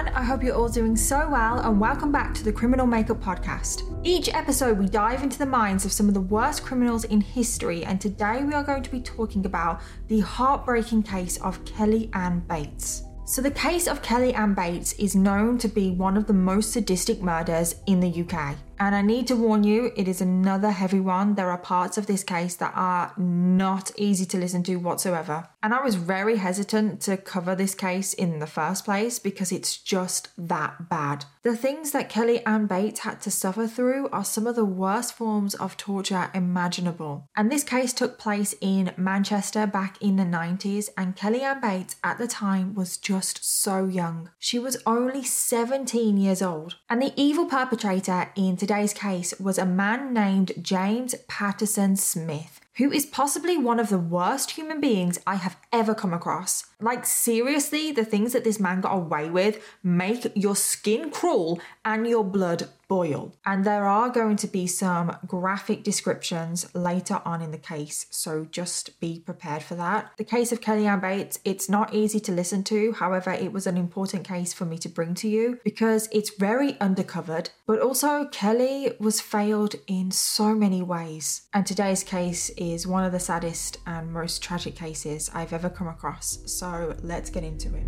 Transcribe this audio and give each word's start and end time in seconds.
everyone. 0.00 0.22
I 0.22 0.24
hope 0.24 0.42
you're 0.42 0.54
all 0.54 0.68
doing 0.68 0.96
so 0.96 1.28
well, 1.28 1.60
and 1.60 1.80
welcome 1.80 2.10
back 2.10 2.32
to 2.34 2.44
the 2.44 2.52
Criminal 2.52 2.86
Makeup 2.86 3.20
Podcast. 3.20 3.82
Each 4.02 4.32
episode, 4.32 4.78
we 4.78 4.86
dive 4.86 5.22
into 5.22 5.38
the 5.38 5.46
minds 5.46 5.84
of 5.84 5.92
some 5.92 6.08
of 6.08 6.14
the 6.14 6.20
worst 6.20 6.64
criminals 6.64 7.04
in 7.04 7.20
history, 7.20 7.84
and 7.84 8.00
today 8.00 8.42
we 8.44 8.54
are 8.54 8.64
going 8.64 8.82
to 8.82 8.90
be 8.90 9.00
talking 9.00 9.44
about 9.44 9.80
the 10.08 10.20
heartbreaking 10.20 11.02
case 11.02 11.36
of 11.38 11.62
Kelly 11.64 12.08
Anne 12.14 12.40
Bates. 12.48 13.04
So, 13.26 13.42
the 13.42 13.50
case 13.50 13.86
of 13.86 14.02
Kelly 14.02 14.32
Anne 14.34 14.54
Bates 14.54 14.94
is 14.94 15.14
known 15.14 15.58
to 15.58 15.68
be 15.68 15.90
one 15.90 16.16
of 16.16 16.26
the 16.26 16.32
most 16.32 16.72
sadistic 16.72 17.20
murders 17.20 17.76
in 17.86 18.00
the 18.00 18.24
UK. 18.24 18.56
And 18.80 18.94
I 18.94 19.02
need 19.02 19.26
to 19.26 19.36
warn 19.36 19.62
you, 19.62 19.92
it 19.94 20.08
is 20.08 20.22
another 20.22 20.70
heavy 20.70 21.00
one. 21.00 21.34
There 21.34 21.50
are 21.50 21.58
parts 21.58 21.98
of 21.98 22.06
this 22.06 22.24
case 22.24 22.56
that 22.56 22.72
are 22.74 23.12
not 23.18 23.92
easy 23.98 24.24
to 24.24 24.38
listen 24.38 24.62
to 24.62 24.76
whatsoever. 24.76 25.48
And 25.62 25.74
I 25.74 25.82
was 25.82 25.96
very 25.96 26.36
hesitant 26.36 27.02
to 27.02 27.18
cover 27.18 27.54
this 27.54 27.74
case 27.74 28.14
in 28.14 28.38
the 28.38 28.46
first 28.46 28.86
place 28.86 29.18
because 29.18 29.52
it's 29.52 29.76
just 29.76 30.30
that 30.38 30.88
bad. 30.88 31.26
The 31.42 31.56
things 31.56 31.90
that 31.92 32.08
Kelly 32.08 32.44
Anne 32.46 32.66
Bates 32.66 33.00
had 33.00 33.20
to 33.22 33.30
suffer 33.30 33.66
through 33.66 34.08
are 34.08 34.24
some 34.24 34.46
of 34.46 34.56
the 34.56 34.64
worst 34.64 35.12
forms 35.12 35.54
of 35.54 35.76
torture 35.76 36.30
imaginable. 36.32 37.28
And 37.36 37.52
this 37.52 37.64
case 37.64 37.92
took 37.92 38.18
place 38.18 38.54
in 38.62 38.94
Manchester 38.96 39.66
back 39.66 40.00
in 40.00 40.16
the 40.16 40.24
90s, 40.24 40.88
and 40.96 41.16
Kelly 41.16 41.42
Anne 41.42 41.60
Bates 41.60 41.96
at 42.02 42.16
the 42.16 42.26
time 42.26 42.74
was 42.74 42.96
just 42.96 43.44
so 43.44 43.84
young. 43.84 44.30
She 44.38 44.58
was 44.58 44.82
only 44.86 45.22
17 45.22 46.16
years 46.16 46.40
old. 46.40 46.76
And 46.88 47.02
the 47.02 47.12
evil 47.16 47.44
perpetrator 47.44 48.30
in 48.34 48.56
case 48.70 49.34
was 49.40 49.58
a 49.58 49.66
man 49.66 50.14
named 50.14 50.52
James 50.62 51.16
Patterson 51.26 51.96
Smith, 51.96 52.60
who 52.76 52.92
is 52.92 53.04
possibly 53.04 53.58
one 53.58 53.80
of 53.80 53.88
the 53.88 53.98
worst 53.98 54.52
human 54.52 54.80
beings 54.80 55.18
I 55.26 55.34
have 55.34 55.56
ever 55.72 55.92
come 55.92 56.14
across. 56.14 56.66
Like, 56.80 57.04
seriously, 57.04 57.90
the 57.90 58.04
things 58.04 58.32
that 58.32 58.44
this 58.44 58.60
man 58.60 58.80
got 58.80 58.94
away 58.94 59.28
with 59.28 59.60
make 59.82 60.30
your 60.36 60.54
skin 60.54 61.10
crawl 61.10 61.60
and 61.84 62.06
your 62.06 62.24
blood 62.24 62.68
boil. 62.88 63.32
And 63.46 63.64
there 63.64 63.86
are 63.86 64.08
going 64.08 64.36
to 64.36 64.48
be 64.48 64.66
some 64.66 65.16
graphic 65.26 65.84
descriptions 65.84 66.74
later 66.74 67.22
on 67.24 67.40
in 67.40 67.52
the 67.52 67.58
case, 67.58 68.06
so 68.10 68.46
just 68.50 68.98
be 68.98 69.20
prepared 69.20 69.62
for 69.62 69.76
that. 69.76 70.10
The 70.16 70.24
case 70.24 70.50
of 70.50 70.60
Kelly 70.60 70.86
Anne 70.86 71.00
Bates, 71.00 71.38
it's 71.44 71.68
not 71.68 71.94
easy 71.94 72.18
to 72.20 72.32
listen 72.32 72.64
to, 72.64 72.92
however, 72.92 73.30
it 73.30 73.52
was 73.52 73.68
an 73.68 73.76
important 73.76 74.26
case 74.26 74.52
for 74.52 74.64
me 74.64 74.76
to 74.78 74.88
bring 74.88 75.14
to 75.14 75.28
you 75.28 75.60
because 75.62 76.08
it's 76.10 76.34
very 76.34 76.72
undercovered, 76.74 77.50
but 77.64 77.80
also 77.80 78.26
Kelly 78.26 78.92
was 78.98 79.20
failed 79.20 79.76
in 79.86 80.10
so 80.10 80.54
many 80.54 80.82
ways. 80.82 81.42
And 81.54 81.64
today's 81.64 82.02
case 82.02 82.50
is 82.50 82.88
one 82.88 83.04
of 83.04 83.12
the 83.12 83.20
saddest 83.20 83.78
and 83.86 84.12
most 84.12 84.42
tragic 84.42 84.74
cases 84.74 85.30
I've 85.32 85.52
ever 85.52 85.70
come 85.70 85.86
across, 85.86 86.40
so 86.46 86.96
let's 87.02 87.30
get 87.30 87.44
into 87.44 87.74
it. 87.76 87.86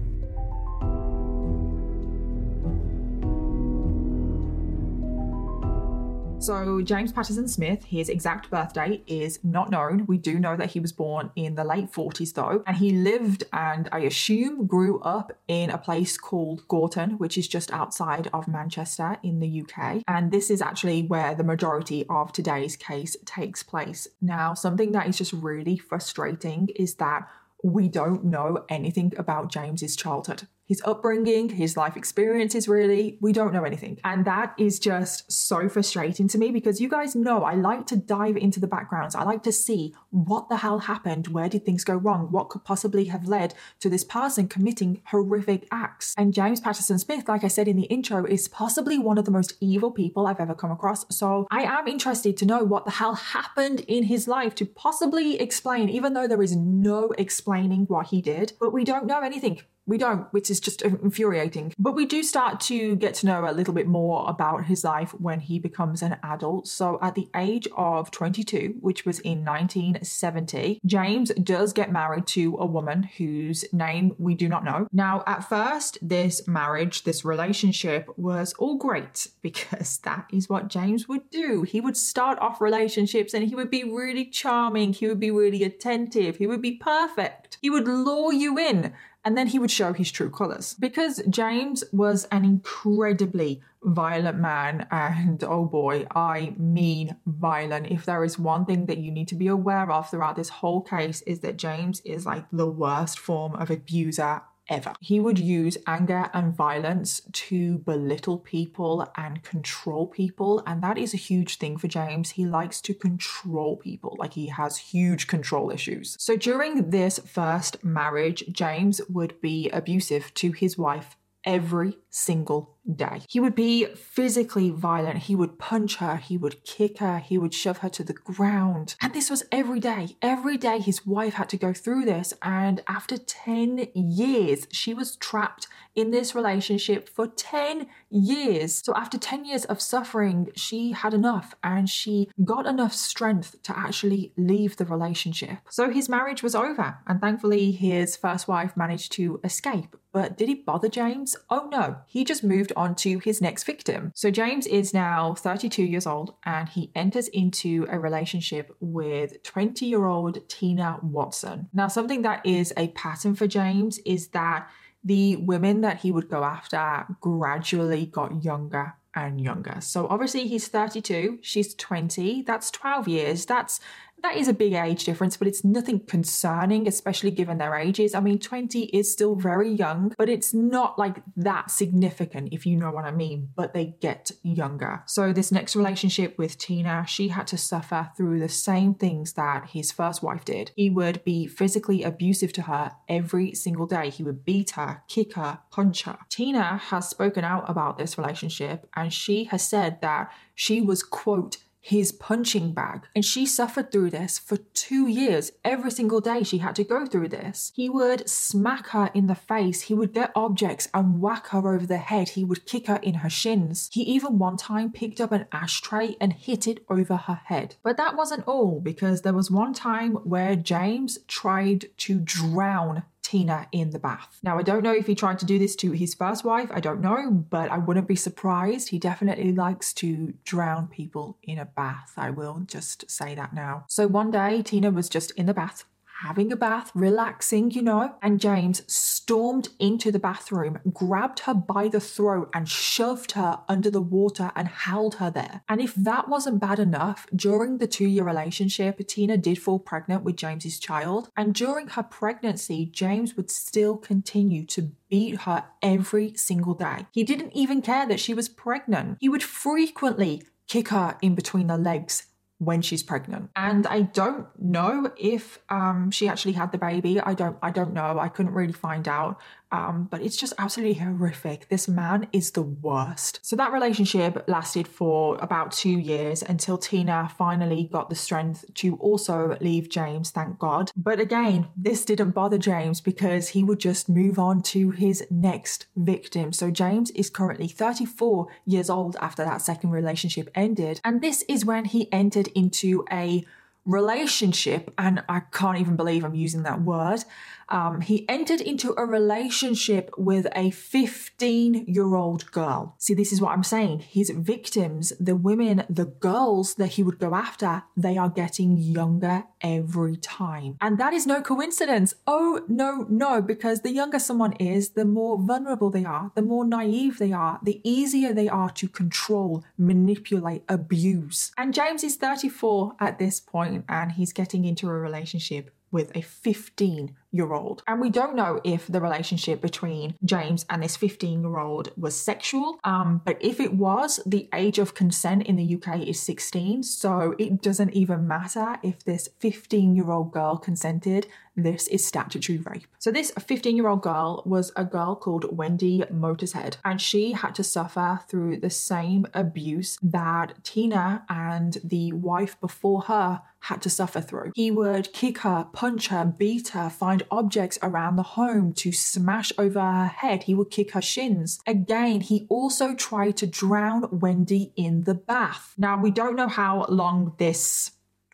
So, 6.43 6.83
James 6.83 7.13
Patterson 7.13 7.47
Smith, 7.47 7.85
his 7.85 8.09
exact 8.09 8.51
birthday 8.51 9.01
is 9.07 9.39
not 9.45 9.71
known. 9.71 10.07
We 10.07 10.19
do 10.19 10.41
know 10.41 10.57
that 10.57 10.73
he 10.73 10.81
was 10.81 10.91
born 10.91 11.31
in 11.37 11.55
the 11.55 11.63
late 11.63 11.93
40s, 11.93 12.35
though, 12.35 12.65
and 12.67 12.77
he 12.77 12.91
lived 12.91 13.45
and 13.53 13.89
I 13.93 14.01
assume 14.01 14.67
grew 14.67 14.99
up 15.03 15.31
in 15.47 15.71
a 15.71 15.79
place 15.79 16.19
called 16.19 16.67
Gorton, 16.67 17.11
which 17.19 17.39
is 17.39 17.47
just 17.47 17.73
outside 17.73 18.29
of 18.33 18.49
Manchester 18.49 19.19
in 19.23 19.39
the 19.39 19.63
UK. 19.63 20.03
And 20.09 20.33
this 20.33 20.51
is 20.51 20.61
actually 20.61 21.05
where 21.05 21.37
the 21.37 21.45
majority 21.45 22.07
of 22.11 22.33
today's 22.33 22.75
case 22.75 23.17
takes 23.25 23.63
place. 23.63 24.09
Now, 24.21 24.53
something 24.55 24.91
that 24.91 25.07
is 25.07 25.19
just 25.19 25.33
really 25.33 25.79
frustrating 25.79 26.71
is 26.75 26.97
that 26.97 27.29
we 27.63 27.89
don't 27.89 28.25
know 28.25 28.65
anything 28.69 29.13
about 29.17 29.53
James's 29.53 29.95
childhood 29.95 30.49
his 30.67 30.83
upbringing, 30.85 31.49
his 31.51 31.77
life 31.77 31.97
experiences, 31.97 32.69
really. 32.69 33.19
We 33.21 33.33
don't 33.33 33.53
know 33.53 33.65
anything. 33.65 33.99
And 34.05 34.25
that 34.25 34.55
is 34.59 34.79
just 34.79 35.31
so 35.31 35.69
frustrating 35.69 36.29
to 36.29 36.39
me 36.39 36.51
because 36.51 36.81
you 36.81 36.89
guys 36.89 37.15
know 37.15 37.45
I 37.45 37.55
like 37.55 37.87
to 37.89 37.97
dive 37.97 38.37
into 38.37 38.61
the 38.61 38.67
backgrounds. 38.67 39.15
I 39.15 39.25
like 39.25 39.43
to 39.45 39.53
see 39.53 39.95
what 40.11 40.49
the 40.49 40.59
hell 40.59 40.81
happened. 40.81 41.29
Where 41.29 41.49
did 41.49 41.65
things 41.65 41.85
go 41.85 41.95
wrong? 41.95 42.29
What 42.31 42.49
could 42.49 42.65
possibly 42.65 43.07
have 43.07 43.27
led 43.27 43.55
to 43.81 43.91
this 43.91 44.05
person 44.05 44.49
committing 44.49 45.03
horrific 45.07 45.67
acts? 45.71 46.15
And 46.17 46.33
James 46.33 46.61
Patterson 46.61 46.99
Smith, 46.99 47.29
like 47.29 47.45
I 47.45 47.49
said 47.49 47.69
in 47.69 47.77
the 47.77 47.85
intro, 47.85 48.25
is 48.25 48.49
possibly 48.49 48.99
one 48.99 49.19
of 49.19 49.25
the 49.25 49.31
most 49.31 49.55
evil 49.61 49.91
people 49.91 50.27
I've 50.27 50.41
ever 50.41 50.55
come 50.55 50.71
across. 50.71 51.05
So 51.15 51.47
I 51.51 51.63
am 51.63 51.89
interested 51.89 52.37
to 52.39 52.47
know 52.47 52.65
what 52.65 52.85
the 52.85 52.93
hell 52.93 53.15
happened 53.15 53.81
in 53.81 54.05
his 54.05 54.29
life 54.29 54.55
to 54.57 54.67
possibly 54.67 55.41
explain, 55.41 55.89
even 55.89 56.15
though 56.15 56.29
there 56.29 56.43
is 56.43 56.57
no 56.57 57.13
explaining 57.19 57.87
what 57.87 58.07
he 58.07 58.23
did, 58.23 58.53
but 58.61 58.73
we 58.73 58.85
don't 58.85 59.07
know 59.07 59.21
anything. 59.21 59.61
We 59.87 59.99
don't, 59.99 60.33
which 60.33 60.51
is 60.51 60.61
just 60.61 60.83
infuriating. 60.83 61.75
But 61.79 61.95
we 61.95 62.07
do 62.07 62.23
start 62.23 62.61
to 62.61 62.97
get 62.97 63.15
to 63.15 63.27
know 63.27 63.49
a 63.49 63.53
little 63.53 63.75
bit 63.75 63.87
more 63.87 64.29
about 64.29 64.67
his 64.67 64.85
life 64.85 65.13
when 65.19 65.41
he 65.41 65.59
becomes 65.59 66.03
an 66.03 66.17
adult. 66.23 66.69
So 66.69 66.99
at 67.03 67.15
the 67.15 67.29
age 67.35 67.67
of 67.77 68.11
22, 68.11 68.77
which 68.81 69.05
was 69.05 69.19
in 69.21 69.45
1970, 69.45 70.81
James 70.87 71.31
does 71.31 71.73
get 71.73 71.91
married 71.91 72.27
to 72.29 72.57
a 72.59 72.67
woman 72.67 73.03
whose 73.03 73.65
name 73.73 74.15
we 74.19 74.35
do 74.35 74.49
not 74.49 74.65
know. 74.65 74.87
Now, 74.93 75.25
at 75.27 75.49
first, 75.49 75.99
this 76.01 76.47
marriage, 76.47 77.05
this 77.05 77.25
relationship 77.25 78.09
was 78.17 78.53
all 78.55 78.77
great 78.77 79.29
because 79.43 79.99
that 79.99 80.27
is 80.33 80.49
what 80.49 80.69
James 80.69 81.09
would 81.09 81.29
do. 81.31 81.63
He 81.63 81.81
would 81.81 81.97
start 81.97 82.39
off 82.39 82.61
relationships 82.61 83.35
and 83.35 83.49
he 83.49 83.55
would 83.55 83.71
be 83.71 83.85
really 83.85 84.27
charming, 84.27 84.93
he 84.93 85.09
would 85.09 85.21
be 85.21 85.31
really 85.31 85.65
attentive, 85.65 86.37
he 86.37 86.47
would 86.47 86.63
be 86.63 86.77
perfect. 86.77 87.59
He 87.61 87.71
would 87.71 87.87
lure 87.87 88.33
you 88.33 88.59
in 88.59 88.93
and 89.25 89.37
then 89.37 89.47
he 89.47 89.59
would 89.59 89.71
show 89.71 89.93
his 89.93 90.11
true 90.11 90.31
colours. 90.31 90.75
Because 90.75 91.23
James 91.29 91.85
was 91.93 92.25
an 92.27 92.45
incredibly 92.45 93.63
violent 93.83 94.39
man, 94.39 94.87
and 94.91 95.43
oh 95.45 95.65
boy, 95.65 96.07
I 96.15 96.55
mean 96.57 97.17
violent. 97.27 97.89
If 97.89 98.05
there 98.05 98.25
is 98.25 98.39
one 98.39 98.65
thing 98.65 98.87
that 98.87 98.99
you 98.99 99.11
need 99.11 99.29
to 99.29 99.35
be 99.35 99.49
aware 99.49 99.91
of 99.91 100.11
throughout 100.11 100.37
this 100.37 100.49
whole 100.49 100.81
case, 100.81 101.23
is 101.23 101.41
that 101.41 101.57
James 101.57 102.01
is 102.05 102.27
like 102.27 102.45
the 102.53 102.69
worst 102.69 103.19
form 103.19 103.55
of 103.55 103.71
abuser 103.71 104.43
ever. 104.69 104.95
He 105.01 105.21
would 105.21 105.39
use 105.39 105.77
anger 105.87 106.31
and 106.33 106.55
violence 106.55 107.21
to 107.33 107.79
belittle 107.79 108.39
people 108.39 109.11
and 109.17 109.43
control 109.43 110.07
people. 110.07 110.63
And 110.67 110.83
that 110.83 110.99
is 110.99 111.15
a 111.15 111.19
huge 111.19 111.59
thing 111.59 111.77
for 111.77 111.89
James. 111.89 112.31
He 112.31 112.45
likes 112.45 112.81
to 112.83 112.95
control 112.95 113.77
people, 113.77 114.17
like 114.19 114.35
he 114.35 114.47
has 114.47 114.77
huge 114.77 115.27
control 115.27 115.71
issues. 115.71 116.17
So 116.19 116.37
during 116.37 116.91
this 116.91 117.19
first 117.19 117.83
marriage, 117.85 118.45
James 118.51 119.01
would 119.09 119.41
be 119.41 119.69
abusive 119.71 120.33
to 120.35 120.53
his 120.53 120.79
wife 120.79 121.17
every 121.45 121.99
single 122.11 122.72
day. 122.91 123.23
He 123.29 123.41
would 123.41 123.55
be 123.55 123.87
physically 123.87 124.71
violent. 124.71 125.19
He 125.19 125.37
would 125.37 125.59
punch 125.59 125.97
her, 125.97 126.17
he 126.17 126.37
would 126.37 126.65
kick 126.65 126.99
her, 126.99 127.19
he 127.19 127.39
would 127.39 127.55
shove 127.55 127.79
her 127.79 127.89
to 127.91 128.05
the 128.05 128.13
ground. 128.13 128.97
And 129.01 129.13
this 129.15 129.31
was 129.31 129.45
every 129.53 129.81
day. 129.81 130.17
Every 130.21 130.57
day 130.57 130.79
his 130.79 131.07
wife 131.07 131.35
had 131.35 131.49
to 131.51 131.57
go 131.57 131.73
through 131.73 132.05
this. 132.05 132.35
And 132.43 132.83
after 132.89 133.17
10 133.17 133.89
years, 133.95 134.67
she 134.73 134.95
was 134.95 135.17
trapped 135.17 135.69
in 135.95 136.11
this 136.11 136.35
relationship 136.35 137.09
for 137.09 137.27
10 137.27 137.87
years. 138.11 138.81
So 138.85 138.95
after 138.97 139.19
10 139.19 139.45
years 139.45 139.65
of 139.67 139.81
suffering, 139.81 140.49
she 140.57 140.93
had 140.93 141.15
enough 141.15 141.55
and 141.63 141.89
she 141.89 142.31
got 142.45 142.67
enough 142.67 142.95
strength 142.95 143.63
to 143.65 143.79
actually 143.79 144.33
leave 144.37 144.77
the 144.77 144.85
relationship. 144.85 145.59
So 145.71 145.91
his 145.91 146.09
marriage 146.09 146.43
was 146.43 146.55
over. 146.55 146.99
And 147.07 147.21
thankfully, 147.21 147.73
his 147.73 148.17
first 148.17 148.49
wife 148.49 148.77
managed 148.77 149.13
to 149.13 149.41
escape. 149.45 149.97
But 150.13 150.37
did 150.37 150.49
he 150.49 150.55
bother 150.55 150.89
James? 150.89 151.37
Oh 151.49 151.69
no, 151.71 151.97
he 152.07 152.25
just 152.25 152.45
moved 152.45 152.73
on 152.77 152.95
to 152.97 153.19
his 153.19 153.41
next 153.41 153.65
victim. 153.65 154.13
So 154.15 154.31
James 154.31 154.67
is 154.67 154.93
now 154.93 155.35
32 155.35 155.83
years 155.83 156.07
old 156.07 156.35
and 156.45 156.69
he 156.69 156.91
enters 156.95 157.29
into 157.29 157.87
a 157.91 157.99
relationship 157.99 158.75
with 158.81 159.43
20 159.43 159.87
year 159.87 160.05
old 160.05 160.47
Tina 160.49 160.99
Watson. 161.03 161.69
Now, 161.73 161.89
something 161.89 162.23
that 162.23 162.45
is 162.45 162.73
a 162.77 162.89
pattern 162.89 163.35
for 163.35 163.47
James 163.47 163.99
is 164.05 164.29
that 164.29 164.69
the 165.05 165.37
women 165.37 165.81
that 165.81 165.99
he 166.01 166.13
would 166.13 166.29
go 166.29 166.45
after 166.45 167.07
gradually 167.21 168.07
got 168.07 168.45
younger 168.45 168.95
and 169.15 169.41
younger. 169.41 169.81
So 169.81 170.07
obviously 170.09 170.47
he's 170.47 170.69
32, 170.69 171.39
she's 171.43 171.75
20, 171.75 172.43
that's 172.43 172.71
12 172.71 173.09
years. 173.09 173.47
That's 173.47 173.81
that 174.23 174.37
is 174.37 174.49
a 174.49 174.53
big 174.53 174.73
age 174.73 175.05
difference, 175.05 175.37
but 175.37 175.49
it's 175.49 175.65
nothing 175.65 176.01
concerning, 176.01 176.87
especially 176.87 177.31
given 177.31 177.59
their 177.59 177.75
ages. 177.75 178.15
I 178.15 178.21
mean, 178.21 178.39
20 178.39 178.85
is 178.85 179.13
still 179.13 179.35
very 179.35 179.71
young, 179.71 180.15
but 180.17 180.29
it's 180.29 180.55
not 180.55 180.99
like 180.99 181.23
that 181.37 181.71
significant, 181.71 182.49
if 182.53 182.65
you 182.65 182.77
know 182.77 182.91
what 182.91 183.05
I 183.05 183.11
mean, 183.11 183.51
but 183.57 183.75
they 183.75 183.97
get 184.01 184.31
younger. 184.43 185.03
So, 185.07 185.33
this 185.33 185.53
next 185.53 185.75
relationship 185.75 186.39
with 186.39 186.59
Tina, 186.59 187.05
she 187.07 187.29
had 187.29 187.47
to 187.49 187.59
suffer 187.59 188.11
through 188.17 188.41
the 188.41 188.49
same 188.49 188.95
things 188.95 189.33
that 189.35 189.71
his 189.71 189.91
first 189.91 190.23
wife 190.23 190.45
did. 190.45 190.71
He 190.77 190.91
would 190.91 191.25
be 191.25 191.47
physically 191.47 192.03
abusive 192.03 192.53
to 192.55 192.63
her 192.63 192.93
every 193.09 193.55
single 193.55 193.87
day. 193.87 194.11
He 194.11 194.23
would 194.23 194.45
beat 194.45 194.71
her, 194.73 195.03
kick 195.09 195.35
her, 195.35 195.61
punch 195.71 196.03
her. 196.03 196.19
Tina 196.29 196.77
has 196.77 197.09
spoken 197.09 197.45
out 197.45 197.69
about 197.69 197.99
this 197.99 198.17
relationship 198.17 198.89
and 198.95 199.13
she 199.13 199.45
has 199.45 199.67
said 199.67 200.01
that 200.01 200.31
she 200.55 200.81
was, 200.81 201.03
quote, 201.03 201.59
his 201.83 202.13
punching 202.13 202.73
bag. 202.73 203.09
And 203.15 203.25
she 203.25 203.45
suffered 203.45 203.91
through 203.91 204.11
this 204.11 204.39
for 204.39 204.57
two 204.57 205.09
years. 205.09 205.51
Every 205.65 205.91
single 205.91 206.21
day 206.21 206.45
she 206.45 206.59
had 206.59 206.77
to 206.77 206.85
go 206.85 207.05
through 207.05 207.29
this. 207.29 207.73
He 207.75 207.91
would 207.91 208.29
smack 208.31 208.89
her 208.91 209.11
in 209.13 209.27
the 209.27 209.35
face. 209.35 209.83
He 209.83 209.95
would 209.95 210.15
get 210.15 210.31
objects 210.37 210.89
and 210.95 211.21
whack 211.21 211.49
her 211.49 211.59
over 211.59 211.85
the 211.85 211.99
head. 211.99 212.31
He 212.31 212.45
would 212.45 212.67
kick 212.67 212.87
her 212.87 213.01
in 213.03 213.15
her 213.15 213.29
shins. 213.29 213.91
He 213.93 214.03
even 214.03 214.39
one 214.39 214.57
time 214.57 214.93
picked 214.93 215.21
up 215.21 215.33
an 215.33 215.47
ashtray 215.53 216.17
and 216.21 216.33
hit 216.33 216.69
it 216.69 216.85
over 216.89 217.17
her 217.17 217.41
head. 217.47 217.75
But 217.83 217.97
that 217.97 218.17
wasn't 218.17 218.47
all 218.47 218.81
because 218.81 219.23
there 219.23 219.35
was 219.35 219.51
one 219.51 219.75
time 219.75 220.15
where 220.15 220.55
James 220.55 221.19
tried 221.27 221.87
to 221.99 222.21
drown 222.21 223.03
Tina 223.33 223.67
in 223.73 223.93
the 223.93 223.99
bath. 223.99 224.39
Now, 224.43 224.59
I 224.59 224.63
don't 224.63 224.83
know 224.83 224.93
if 224.93 225.07
he 225.07 225.15
tried 225.15 225.39
to 225.39 225.47
do 225.47 225.59
this 225.59 225.75
to 225.77 225.93
his 225.93 226.13
first 226.13 226.45
wife, 226.45 226.69
I 226.71 226.81
don't 226.81 227.01
know, 227.01 227.31
but 227.31 227.71
I 227.71 227.79
wouldn't 227.79 228.07
be 228.07 228.15
surprised. 228.15 228.91
He 228.91 228.99
definitely 228.99 229.53
likes 229.53 229.95
to 229.95 230.35
drown 230.45 230.87
people 230.87 231.39
in 231.43 231.59
a 231.59 231.65
bath. 231.65 232.13
I 232.19 232.29
will 232.29 232.65
just 232.67 233.11
say 233.11 233.35
that 233.35 233.55
now. 233.55 233.87
So 233.89 234.07
one 234.07 234.31
day, 234.31 234.61
Tina 234.63 234.91
was 234.91 235.09
just 235.09 235.31
in 235.31 235.47
the 235.47 235.55
bath 235.55 235.87
having 236.23 236.53
a 236.53 236.57
bath, 236.57 236.91
relaxing, 236.95 237.71
you 237.71 237.83
know. 237.83 238.15
And 238.23 238.41
James 238.41 238.83
stormed 238.87 239.69
into 239.79 240.11
the 240.11 240.19
bathroom, 240.19 240.79
grabbed 240.93 241.41
her 241.41 241.55
by 241.55 241.89
the 241.89 242.01
throat, 242.01 242.51
and 242.55 242.69
shoved 242.69 243.33
her 243.33 243.61
under 243.69 243.91
the 243.91 244.01
water 244.01 244.53
and 244.57 244.69
held 244.69 245.17
her 245.17 245.31
there. 245.31 245.63
And 245.69 245.81
if 245.81 245.95
that 245.95 246.29
wasn't 246.29 246.61
bad 246.61 246.79
enough, 246.79 247.27
during 247.35 247.79
the 247.79 247.87
two 247.87 248.07
year 248.07 248.25
relationship, 248.25 249.07
Tina 249.07 249.37
did 249.37 249.61
fall 249.61 249.79
pregnant 249.79 250.23
with 250.23 250.37
James's 250.37 250.79
child. 250.79 251.31
And 251.37 251.55
during 251.55 251.89
her 251.89 252.03
pregnancy, 252.03 252.87
James 252.87 253.37
would 253.37 253.51
still 253.51 253.97
continue 253.97 254.65
to 254.67 254.93
beat 255.09 255.43
her 255.43 255.65
every 255.83 256.35
single 256.37 256.75
day. 256.75 257.07
He 257.13 257.25
didn't 257.25 257.53
even 257.55 257.83
care 257.83 258.07
that 258.07 258.21
she 258.21 258.35
was 258.35 258.49
pregnant. 258.49 259.19
He 259.21 259.29
would 259.29 259.43
frequently 259.43 260.43
kick 260.69 260.89
her 260.89 261.19
in 261.21 261.35
between 261.35 261.67
the 261.67 261.77
legs 261.77 262.27
when 262.65 262.81
she's 262.81 263.03
pregnant. 263.03 263.51
And 263.57 263.87
I 263.89 264.03
don't 264.03 264.47
know 264.61 265.11
if 265.19 265.59
um, 265.69 266.11
she 266.13 266.29
actually 266.29 266.53
had 266.53 266.71
the 266.71 266.79
baby. 266.79 267.21
I 267.21 267.35
don't 267.35 267.57
I 267.61 267.71
don't 267.71 267.93
know. 267.93 268.19
I 268.21 268.29
couldn't 268.29 268.53
really 268.53 268.73
find 268.73 269.09
out. 269.09 269.41
Um, 269.73 270.07
but 270.11 270.21
it's 270.21 270.37
just 270.37 270.53
absolutely 270.59 271.01
horrific. 271.01 271.69
This 271.69 271.89
man 271.89 272.29
is 272.31 272.51
the 272.51 272.63
worst. 272.63 273.41
So 273.43 273.57
that 273.57 273.73
relationship 273.73 274.45
lasted 274.47 274.87
for 274.87 275.39
about 275.41 275.73
two 275.73 275.99
years 275.99 276.43
until 276.43 276.77
Tina 276.77 277.31
finally 277.39 277.89
got 277.91 278.11
the 278.11 278.15
strength 278.15 278.67
to 278.75 278.97
also 278.97 279.57
leave 279.63 279.89
James, 279.89 280.31
thank 280.31 280.59
God. 280.59 280.91
But 280.95 281.21
again, 281.21 281.69
this 281.75 282.05
didn't 282.05 282.33
bother 282.33 282.59
James 282.59 283.01
because 283.01 283.49
he 283.49 283.65
would 283.65 283.81
just 283.81 284.11
move 284.11 284.39
on 284.39 284.61
to 284.63 284.91
his 284.91 285.25
next 285.31 285.87
victim. 285.97 286.53
So 286.53 286.71
James 286.71 287.11
is 287.13 287.31
currently 287.31 287.69
34 287.69 288.49
years 288.67 288.91
old 288.91 289.17
after 289.21 289.43
that 289.43 289.63
second 289.63 289.91
relationship 289.91 290.51
ended. 290.55 291.01
And 291.03 291.23
this 291.23 291.43
is 291.49 291.65
when 291.65 291.87
he 291.87 292.13
entered 292.13 292.49
into 292.49 293.07
a 293.11 293.47
relationship, 293.85 294.93
and 294.97 295.25
I 295.29 295.41
can't 295.41 295.79
even 295.79 295.97
believe 295.97 296.25
I'm 296.25 296.35
using 296.35 296.63
that 296.63 296.83
word, 296.83 297.25
um, 297.73 298.03
he 298.03 298.29
entered 298.29 298.61
into 298.61 298.95
a 298.99 299.07
relationship 299.07 300.11
with 300.19 300.47
a 300.55 300.71
15 300.71 301.87
year 301.89 302.15
old 302.15 302.53
girl. 302.53 302.95
See, 302.99 303.15
this 303.15 303.33
is 303.33 303.41
what 303.41 303.53
I'm 303.53 303.65
saying. 303.65 304.01
His 304.01 304.31
victims, 304.31 305.13
the 305.19 305.35
women, 305.35 305.85
the 305.89 306.05
girls 306.05 306.75
that 306.75 306.89
he 306.89 307.03
would 307.03 307.19
go 307.19 307.35
after, 307.35 307.83
they 307.97 308.19
are 308.19 308.29
getting 308.29 308.77
younger 308.77 309.45
every 309.63 310.17
time. 310.17 310.77
And 310.81 310.99
that 310.99 311.15
is 311.15 311.27
no 311.27 311.41
coincidence. 311.41 312.15
Oh, 312.27 312.63
no, 312.69 313.07
no, 313.09 313.41
because 313.41 313.81
the 313.81 313.93
younger 313.93 314.19
someone 314.19 314.53
is, 314.55 314.91
the 314.91 315.07
more 315.07 315.39
vulnerable 315.39 315.91
they 315.91 316.05
are, 316.05 316.31
the 316.35 316.43
more 316.43 316.67
naive 316.67 317.19
they 317.19 317.33
are, 317.33 317.59
the 317.63 317.81
easier 317.83 318.35
they 318.35 318.49
are 318.51 318.71
to 318.71 318.87
control, 318.87 319.65
manipulate, 319.79 320.63
abuse. 320.69 321.53
And 321.57 321.73
James 321.73 322.05
is 322.05 322.17
34 322.17 322.97
at 323.01 323.19
this 323.19 323.41
point 323.41 323.87
and 323.89 324.13
he's 324.13 324.35
getting 324.35 324.67
into 324.67 324.89
a 324.89 324.93
relationship 324.93 325.75
with 325.91 326.15
a 326.17 326.23
15 326.23 327.17
year 327.33 327.53
old. 327.53 327.83
And 327.89 328.01
we 328.01 328.11
don't 328.11 328.37
know 328.37 328.61
if 328.63 328.87
the 328.87 329.01
relationship 329.01 329.61
between 329.61 330.15
James 330.25 330.65
and 330.71 330.83
this 330.83 330.97
15 330.97 331.43
year 331.43 331.59
old 331.59 331.91
was 331.97 332.15
sexual. 332.15 332.79
Um, 332.85 333.23
but 333.25 333.39
if 333.41 333.59
it 333.59 333.75
was, 333.75 334.21
the 334.25 334.49
age 334.55 334.79
of 334.79 334.95
consent 334.95 335.45
in 335.45 335.57
the 335.57 335.75
UK 335.77 336.07
is 336.07 336.21
16. 336.21 336.83
So 336.83 337.35
it 337.39 337.63
doesn't 337.63 337.95
even 337.95 338.29
matter 338.29 338.77
if 338.83 339.05
this 339.05 339.29
15 339.41 339.97
year 339.97 340.11
old 340.11 340.33
girl 340.33 340.59
consented. 340.59 341.27
This 341.55 341.87
is 341.89 342.05
statutory 342.05 342.59
rape. 342.59 342.87
So, 342.99 343.11
this 343.11 343.31
15 343.31 343.77
year 343.77 343.89
old 343.89 344.01
girl 344.01 344.43
was 344.47 344.73
a 344.75 344.85
girl 344.85 345.15
called 345.15 345.55
Wendy 345.55 346.03
Motorshead, 346.11 346.77
and 346.83 346.99
she 346.99 347.33
had 347.33 347.55
to 347.57 347.65
suffer 347.65 348.21
through 348.27 348.61
the 348.61 348.71
same 348.71 349.27
abuse 349.35 349.99
that 350.03 350.65
Tina 350.65 351.25
and 351.29 351.77
the 351.85 352.13
wife 352.13 352.59
before 352.61 353.03
her 353.03 353.43
had 353.61 353.81
to 353.83 353.91
suffer 353.91 354.21
through. 354.21 354.53
He 354.55 354.71
would 354.71 355.13
kick 355.13 355.39
her, 355.39 355.67
punch 355.73 356.09
her, 356.09 356.25
beat 356.25 356.69
her, 356.69 356.91
find 356.91 357.22
objects 357.31 357.79
around 357.83 358.17
the 358.17 358.23
home 358.23 358.73
to 358.75 358.93
smash 358.93 359.53
over 359.59 359.81
her 359.81 360.07
head. 360.07 360.45
He 360.45 360.55
would 360.55 360.71
kick 360.71 360.93
her 360.93 361.03
shins. 361.03 361.61
Again, 361.67 362.21
he 362.21 362.47
also 362.49 362.95
tried 362.95 363.37
to 363.39 363.47
drown 363.47 364.09
Wendy 364.11 364.73
in 364.77 365.05
the 365.05 365.15
bath. 365.15 365.75
Now, 365.79 366.01
we 366.01 366.11
don't 366.11 366.37
know 366.37 366.49
how 366.49 366.87
long 366.89 367.35
this 367.39 367.93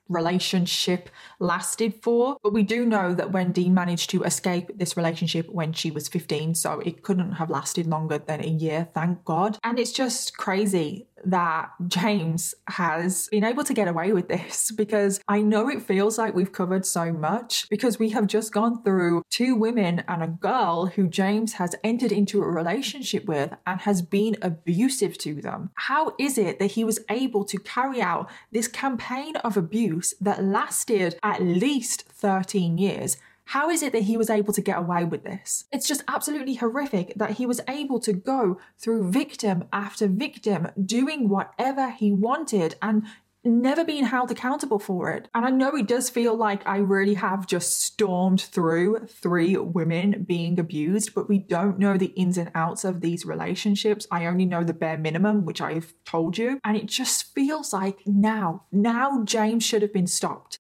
relationship 0.09 1.11
lasted 1.39 1.95
for. 2.03 2.37
But 2.43 2.53
we 2.53 2.63
do 2.63 2.85
know 2.87 3.15
that 3.15 3.33
Wendy 3.33 3.69
managed 3.69 4.11
to 4.11 4.23
escape 4.23 4.71
this 4.77 4.97
relationship 4.97 5.49
when 5.51 5.73
she 5.73 5.91
was 5.91 6.09
15, 6.09 6.55
so 6.55 6.81
it 6.81 7.03
couldn't 7.03 7.33
have 7.33 7.51
lasted 7.51 7.87
longer 7.87 8.19
than 8.19 8.43
a 8.43 8.49
year, 8.49 8.89
thank 8.95 9.25
God. 9.25 9.59
And 9.63 9.79
it's 9.79 9.93
just 9.93 10.37
crazy 10.37 11.08
that 11.25 11.71
James 11.87 12.55
has 12.69 13.29
been 13.31 13.45
able 13.45 13.65
to 13.65 13.75
get 13.75 13.89
away 13.89 14.13
with 14.13 14.29
this 14.29 14.71
because 14.77 15.21
I 15.29 15.43
know 15.43 15.69
it 15.69 15.83
feels 15.83 16.19
like 16.19 16.35
we've 16.35 16.53
covered 16.53 16.87
so 16.87 17.13
much 17.13 17.69
because 17.69 17.99
we 17.99 18.11
have 18.11 18.27
just 18.27 18.53
gone 18.53 18.83
through 18.83 19.23
two 19.31 19.55
women 19.55 20.05
and 20.09 20.23
a 20.23 20.29
girl 20.29 20.87
who 20.87 21.09
James 21.09 21.55
has 21.55 21.75
entered 21.85 22.13
into 22.13 22.43
a 22.43 22.49
relationship 22.49 23.27
with 23.27 23.53
and 23.67 23.81
has 23.81 24.03
been 24.03 24.37
abusive 24.43 25.19
to 25.19 25.41
them. 25.41 25.71
How 25.75 26.15
is 26.19 26.39
it 26.39 26.59
that 26.59 26.73
he 26.73 26.85
was 26.85 27.01
able 27.11 27.45
to 27.45 27.59
carry 27.59 28.01
out 28.01 28.31
this 28.53 28.69
campaign 28.69 29.37
of 29.37 29.57
abuse 29.57 30.15
that 30.21 30.45
lasted 30.45 31.19
at 31.23 31.43
least 31.43 32.03
13 32.09 32.79
years 32.79 33.17
how 33.49 33.71
is 33.71 33.83
it 33.83 33.93
that 33.93 34.03
he 34.03 34.19
was 34.19 34.29
able 34.29 34.53
to 34.53 34.61
get 34.61 34.77
away 34.77 35.05
with 35.05 35.25
this? 35.25 35.65
It's 35.73 35.89
just 35.89 36.05
absolutely 36.07 36.57
horrific 36.57 37.15
that 37.17 37.33
he 37.33 37.47
was 37.47 37.63
able 37.67 37.99
to 38.01 38.13
go 38.13 38.59
through 38.79 39.11
victim 39.11 39.65
after 39.73 40.07
victim, 40.07 40.69
doing 40.85 41.31
whatever 41.31 41.91
he 41.91 42.13
wanted 42.13 42.75
and 42.83 43.05
never 43.45 43.87
being 43.87 44.05
held 44.05 44.31
accountable 44.31 44.79
for 44.79 45.11
it. 45.13 45.29
And 45.35 45.47
I 45.47 45.51
know 45.51 45.71
it 45.71 45.89
does 45.89 46.11
feel 46.11 46.37
like 46.37 46.67
I 46.67 46.77
really 46.77 47.15
have 47.15 47.47
just 47.47 47.81
stormed 47.81 48.43
through 48.43 49.07
three 49.09 49.57
women 49.57 50.25
being 50.29 50.61
abused, 50.61 51.15
but 51.15 51.27
we 51.27 51.39
don't 51.39 51.79
know 51.79 51.97
the 51.97 52.13
ins 52.17 52.37
and 52.37 52.51
outs 52.55 52.85
of 52.85 53.01
these 53.01 53.25
relationships. 53.25 54.07
I 54.11 54.27
only 54.27 54.45
know 54.45 54.63
the 54.63 54.75
bare 54.75 54.99
minimum, 54.99 55.47
which 55.47 55.63
I've 55.63 55.95
told 56.05 56.37
you. 56.37 56.61
And 56.65 56.77
it 56.77 56.85
just 56.85 57.35
feels 57.35 57.73
like 57.73 58.01
now, 58.05 58.65
now 58.71 59.25
James 59.25 59.65
should 59.65 59.81
have 59.81 59.95
been 59.95 60.07
stopped. 60.07 60.59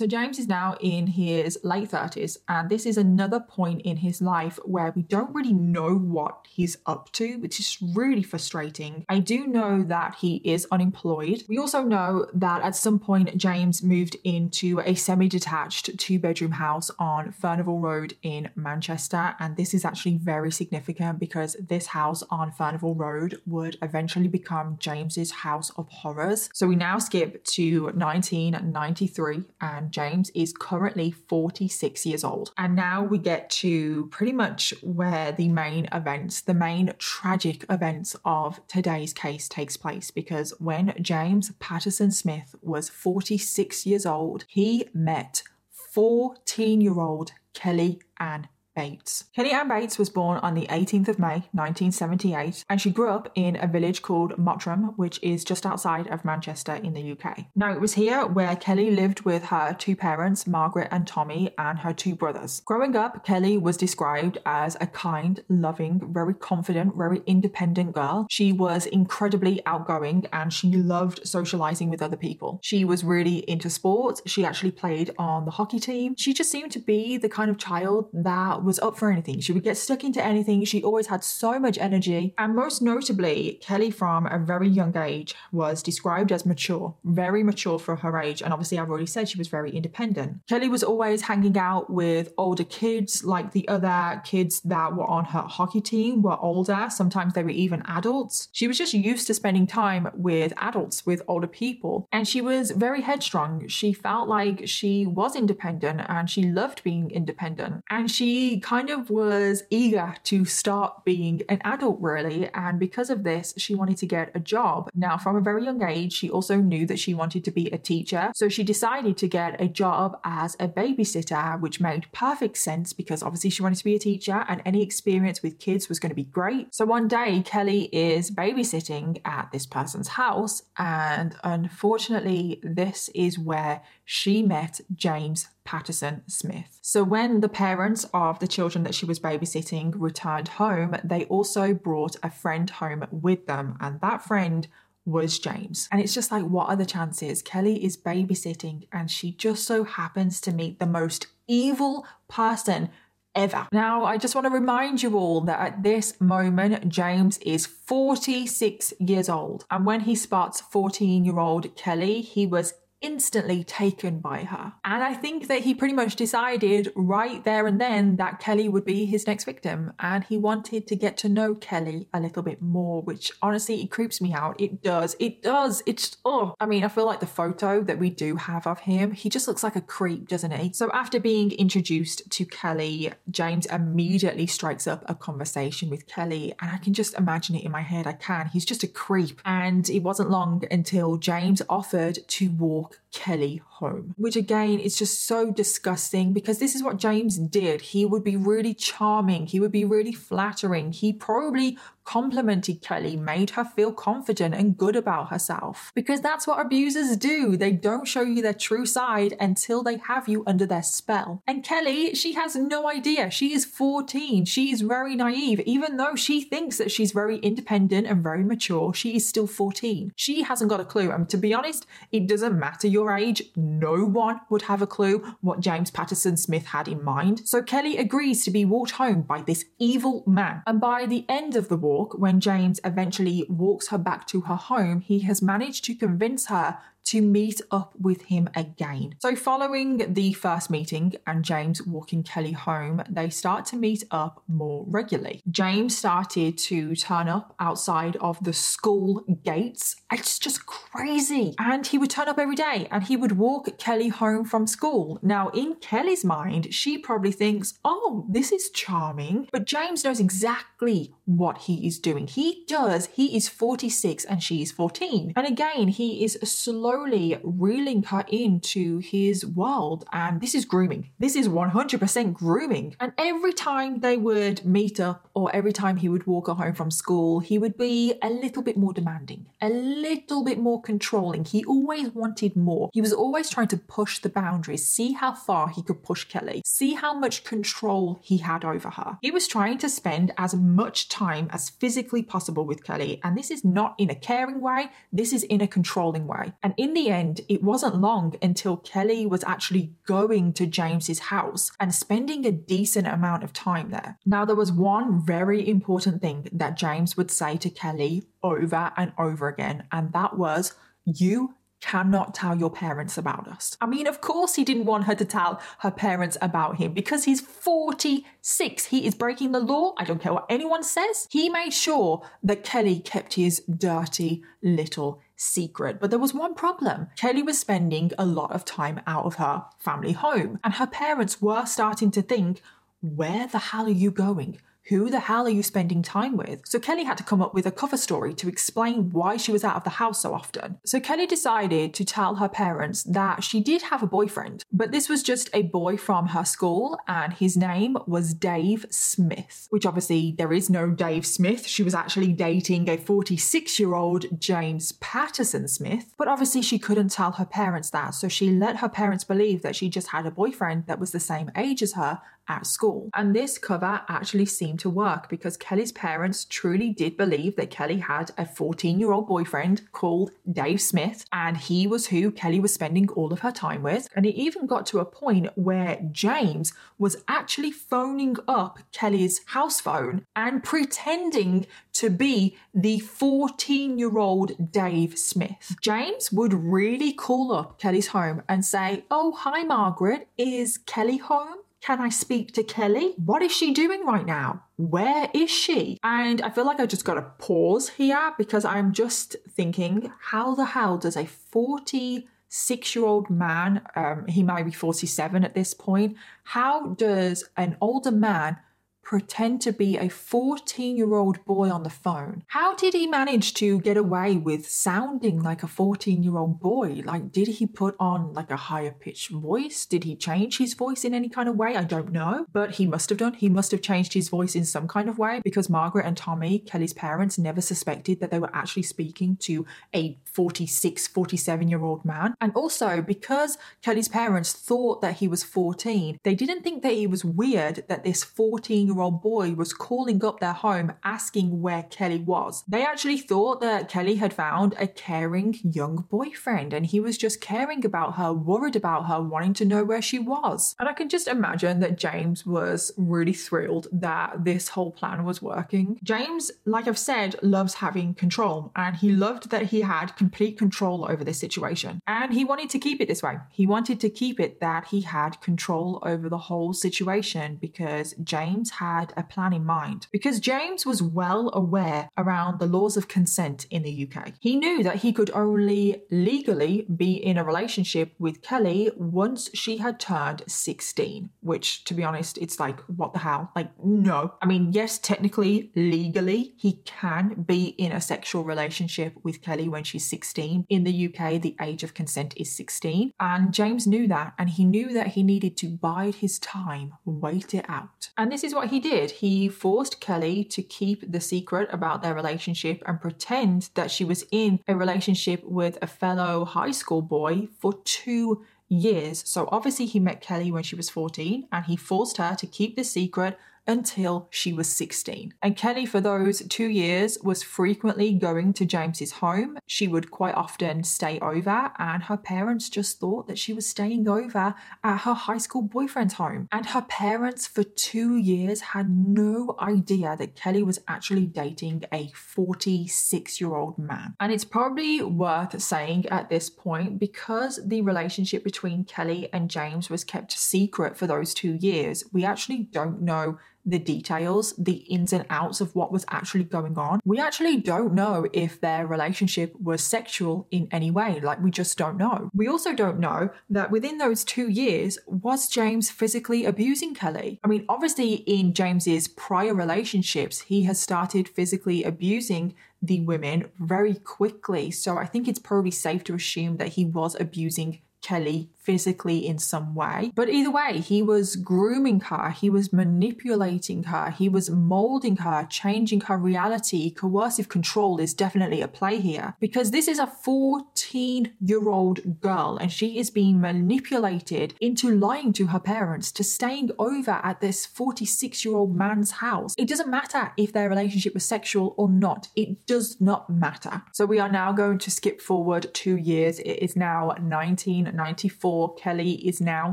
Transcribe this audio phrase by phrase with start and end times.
[0.00, 4.22] So James is now in his late 30s, and this is another point in his
[4.22, 9.04] life where we don't really know what he's up to, which is really frustrating.
[9.10, 11.44] I do know that he is unemployed.
[11.50, 17.32] We also know that at some point James moved into a semi-detached two-bedroom house on
[17.32, 22.94] Furnival Road in Manchester, and this is actually very significant because this house on Furnival
[22.94, 26.48] Road would eventually become James's house of horrors.
[26.54, 32.52] So we now skip to 1993 and James is currently 46 years old.
[32.56, 38.16] And now we get to pretty much where the main events, the main tragic events
[38.24, 44.86] of today's case takes place because when James Patterson Smith was 46 years old, he
[44.94, 48.48] met 14 year old Kelly Anne
[48.80, 49.24] Bates.
[49.36, 53.30] Kelly Ann Bates was born on the 18th of May 1978 and she grew up
[53.34, 57.44] in a village called Mottram, which is just outside of Manchester in the UK.
[57.54, 61.80] Now, it was here where Kelly lived with her two parents, Margaret and Tommy, and
[61.80, 62.62] her two brothers.
[62.64, 68.26] Growing up, Kelly was described as a kind, loving, very confident, very independent girl.
[68.30, 72.60] She was incredibly outgoing and she loved socializing with other people.
[72.62, 74.22] She was really into sports.
[74.24, 76.14] She actually played on the hockey team.
[76.16, 79.40] She just seemed to be the kind of child that was up for anything.
[79.40, 80.64] She would get stuck into anything.
[80.64, 82.34] She always had so much energy.
[82.38, 87.80] And most notably, Kelly from a very young age was described as mature, very mature
[87.80, 88.42] for her age.
[88.42, 90.46] And obviously, I've already said she was very independent.
[90.48, 95.24] Kelly was always hanging out with older kids, like the other kids that were on
[95.24, 96.86] her hockey team were older.
[96.90, 98.48] Sometimes they were even adults.
[98.52, 102.06] She was just used to spending time with adults, with older people.
[102.12, 103.66] And she was very headstrong.
[103.66, 107.82] She felt like she was independent and she loved being independent.
[107.90, 112.48] And she kind of was eager to start being an adult, really.
[112.54, 114.90] And because of this, she wanted to get a job.
[114.94, 117.78] Now, from a very young age, she also knew that she wanted to be a
[117.78, 118.32] teacher.
[118.34, 123.22] So she decided to get a job as a babysitter, which made perfect sense because
[123.22, 126.16] obviously she wanted to be a teacher and any experience with kids was going to
[126.16, 126.74] be great.
[126.74, 130.62] So one day, Kelly is babysitting at this person's house.
[130.78, 136.80] And unfortunately, this is where she met James Patterson Smith.
[136.82, 141.74] So, when the parents of the children that she was babysitting returned home, they also
[141.74, 144.66] brought a friend home with them, and that friend
[145.04, 145.88] was James.
[145.92, 147.40] And it's just like, what are the chances?
[147.40, 152.90] Kelly is babysitting, and she just so happens to meet the most evil person
[153.36, 153.68] ever.
[153.70, 158.92] Now, I just want to remind you all that at this moment, James is 46
[158.98, 159.66] years old.
[159.70, 164.74] And when he spots 14 year old Kelly, he was instantly taken by her.
[164.84, 168.84] And I think that he pretty much decided right there and then that Kelly would
[168.84, 169.92] be his next victim.
[169.98, 173.90] And he wanted to get to know Kelly a little bit more, which honestly, it
[173.90, 174.60] creeps me out.
[174.60, 175.16] It does.
[175.18, 175.82] It does.
[175.86, 179.12] It's, oh, I mean, I feel like the photo that we do have of him,
[179.12, 180.72] he just looks like a creep, doesn't he?
[180.72, 186.54] So after being introduced to Kelly, James immediately strikes up a conversation with Kelly.
[186.60, 188.06] And I can just imagine it in my head.
[188.06, 188.48] I can.
[188.48, 189.40] He's just a creep.
[189.44, 195.26] And it wasn't long until James offered to walk Kelly home, which again is just
[195.26, 197.80] so disgusting because this is what James did.
[197.80, 200.92] He would be really charming, he would be really flattering.
[200.92, 201.78] He probably
[202.10, 205.92] complimented Kelly, made her feel confident and good about herself.
[205.94, 207.56] Because that's what abusers do.
[207.56, 211.40] They don't show you their true side until they have you under their spell.
[211.46, 213.30] And Kelly, she has no idea.
[213.30, 214.44] She is 14.
[214.44, 215.60] She is very naive.
[215.60, 220.10] Even though she thinks that she's very independent and very mature, she is still 14.
[220.16, 221.12] She hasn't got a clue.
[221.12, 223.40] And to be honest, it doesn't matter your age.
[223.54, 227.46] No one would have a clue what James Patterson Smith had in mind.
[227.46, 230.64] So Kelly agrees to be walked home by this evil man.
[230.66, 234.56] And by the end of the walk, when James eventually walks her back to her
[234.56, 236.78] home, he has managed to convince her
[237.10, 239.14] to meet up with him again.
[239.18, 244.42] So, following the first meeting and James walking Kelly home, they start to meet up
[244.48, 245.40] more regularly.
[245.50, 249.96] James started to turn up outside of the school gates.
[250.12, 251.54] It's just crazy.
[251.58, 255.18] And he would turn up every day and he would walk Kelly home from school.
[255.22, 259.48] Now, in Kelly's mind, she probably thinks, oh, this is charming.
[259.52, 262.26] But James knows exactly what he is doing.
[262.26, 263.06] He does.
[263.12, 265.32] He is 46 and she is 14.
[265.36, 270.04] And again, he is slowly reeling her into his world.
[270.12, 271.10] And this is grooming.
[271.18, 272.96] This is 100% grooming.
[273.00, 276.74] And every time they would meet up, or every time he would walk her home
[276.74, 281.44] from school, he would be a little bit more demanding, a little bit more controlling.
[281.44, 282.90] He always wanted more.
[282.92, 286.62] He was always trying to push the boundaries, see how far he could push Kelly,
[286.64, 289.18] see how much control he had over her.
[289.22, 293.20] He was trying to spend as much time as physically possible with Kelly.
[293.22, 296.52] And this is not in a caring way, this is in a controlling way.
[296.62, 301.72] And in the end, it wasn't long until Kelly was actually going to James's house
[301.78, 304.18] and spending a decent amount of time there.
[304.24, 309.12] Now, there was one very important thing that James would say to Kelly over and
[309.18, 310.74] over again, and that was,
[311.04, 313.76] You cannot tell your parents about us.
[313.80, 317.24] I mean, of course, he didn't want her to tell her parents about him because
[317.24, 318.86] he's 46.
[318.86, 319.94] He is breaking the law.
[319.96, 321.26] I don't care what anyone says.
[321.30, 325.98] He made sure that Kelly kept his dirty little secret.
[326.00, 327.08] But there was one problem.
[327.16, 331.40] Kelly was spending a lot of time out of her family home, and her parents
[331.40, 332.60] were starting to think,
[333.00, 334.60] where the hell are you going?
[334.90, 336.62] Who the hell are you spending time with?
[336.66, 339.62] So Kelly had to come up with a cover story to explain why she was
[339.62, 340.80] out of the house so often.
[340.84, 345.08] So Kelly decided to tell her parents that she did have a boyfriend, but this
[345.08, 350.34] was just a boy from her school and his name was Dave Smith, which obviously
[350.36, 351.68] there is no Dave Smith.
[351.68, 357.12] She was actually dating a 46 year old James Patterson Smith, but obviously she couldn't
[357.12, 360.32] tell her parents that, so she let her parents believe that she just had a
[360.32, 363.10] boyfriend that was the same age as her at school.
[363.14, 367.98] And this cover actually seemed to work because Kelly's parents truly did believe that Kelly
[367.98, 372.74] had a 14 year old boyfriend called Dave Smith, and he was who Kelly was
[372.74, 374.08] spending all of her time with.
[374.14, 379.80] And it even got to a point where James was actually phoning up Kelly's house
[379.80, 385.76] phone and pretending to be the 14 year old Dave Smith.
[385.80, 391.56] James would really call up Kelly's home and say, Oh, hi, Margaret, is Kelly home?
[391.80, 393.14] Can I speak to Kelly?
[393.16, 394.64] What is she doing right now?
[394.76, 395.98] Where is she?
[396.02, 400.54] And I feel like I just got to pause here because I'm just thinking, how
[400.54, 405.72] the hell does a 46 year old man, um, he might be 47 at this
[405.72, 408.58] point, how does an older man
[409.02, 412.44] pretend to be a 14 year old boy on the phone.
[412.48, 417.02] How did he manage to get away with sounding like a 14 year old boy?
[417.04, 419.86] Like, did he put on like a higher pitched voice?
[419.86, 421.76] Did he change his voice in any kind of way?
[421.76, 423.34] I don't know, but he must have done.
[423.34, 426.60] He must have changed his voice in some kind of way because Margaret and Tommy,
[426.60, 432.04] Kelly's parents, never suspected that they were actually speaking to a 46, 47 year old
[432.04, 432.34] man.
[432.40, 437.06] And also because Kelly's parents thought that he was 14, they didn't think that he
[437.06, 441.84] was weird that this 14 year old boy was calling up their home asking where
[441.84, 442.64] Kelly was.
[442.68, 447.40] They actually thought that Kelly had found a caring young boyfriend and he was just
[447.40, 450.74] caring about her, worried about her, wanting to know where she was.
[450.78, 455.40] And I can just imagine that James was really thrilled that this whole plan was
[455.40, 455.98] working.
[456.02, 461.06] James, like I've said, loves having control and he loved that he had complete control
[461.08, 462.00] over this situation.
[462.06, 463.36] And he wanted to keep it this way.
[463.50, 468.70] He wanted to keep it that he had control over the whole situation because James
[468.80, 470.06] had a plan in mind.
[470.10, 474.32] Because James was well aware around the laws of consent in the UK.
[474.40, 479.76] He knew that he could only legally be in a relationship with Kelly once she
[479.76, 483.50] had turned 16, which to be honest, it's like, what the hell?
[483.54, 484.34] Like, no.
[484.40, 489.84] I mean, yes, technically, legally, he can be in a sexual relationship with Kelly when
[489.84, 490.64] she's 16.
[490.68, 493.12] In the UK, the age of consent is 16.
[493.20, 497.52] And James knew that, and he knew that he needed to bide his time, wait
[497.52, 498.10] it out.
[498.16, 499.10] And this is what he did.
[499.10, 504.24] He forced Kelly to keep the secret about their relationship and pretend that she was
[504.30, 509.22] in a relationship with a fellow high school boy for two years.
[509.26, 512.76] So obviously, he met Kelly when she was 14 and he forced her to keep
[512.76, 513.38] the secret
[513.70, 515.32] until she was 16.
[515.40, 519.58] And Kelly, for those two years, was frequently going to James's home.
[519.66, 524.08] She would quite often stay over, and her parents just thought that she was staying
[524.08, 526.48] over at her high school boyfriend's home.
[526.50, 532.10] And her parents, for two years, had no idea that Kelly was actually dating a
[532.14, 534.16] 46 year old man.
[534.18, 539.88] And it's probably worth saying at this point because the relationship between Kelly and James
[539.88, 545.12] was kept secret for those two years, we actually don't know the details, the ins
[545.12, 547.00] and outs of what was actually going on.
[547.04, 551.20] We actually don't know if their relationship was sexual in any way.
[551.20, 552.30] Like, we just don't know.
[552.34, 557.40] We also don't know that within those two years, was James physically abusing Kelly?
[557.44, 563.94] I mean, obviously, in James's prior relationships, he has started physically abusing the women very
[563.94, 564.70] quickly.
[564.70, 569.36] So I think it's probably safe to assume that he was abusing Kelly physically in
[569.36, 570.12] some way.
[570.14, 575.44] But either way, he was grooming her, he was manipulating her, he was molding her,
[575.50, 576.92] changing her reality.
[576.92, 582.58] Coercive control is definitely a play here because this is a 14 year old girl
[582.60, 587.66] and she is being manipulated into lying to her parents, to staying over at this
[587.66, 589.56] 46 year old man's house.
[589.58, 593.82] It doesn't matter if their relationship was sexual or not, it does not matter.
[593.90, 596.38] So we are now going to skip forward two years.
[596.38, 599.72] It is now 1994 Kelly is now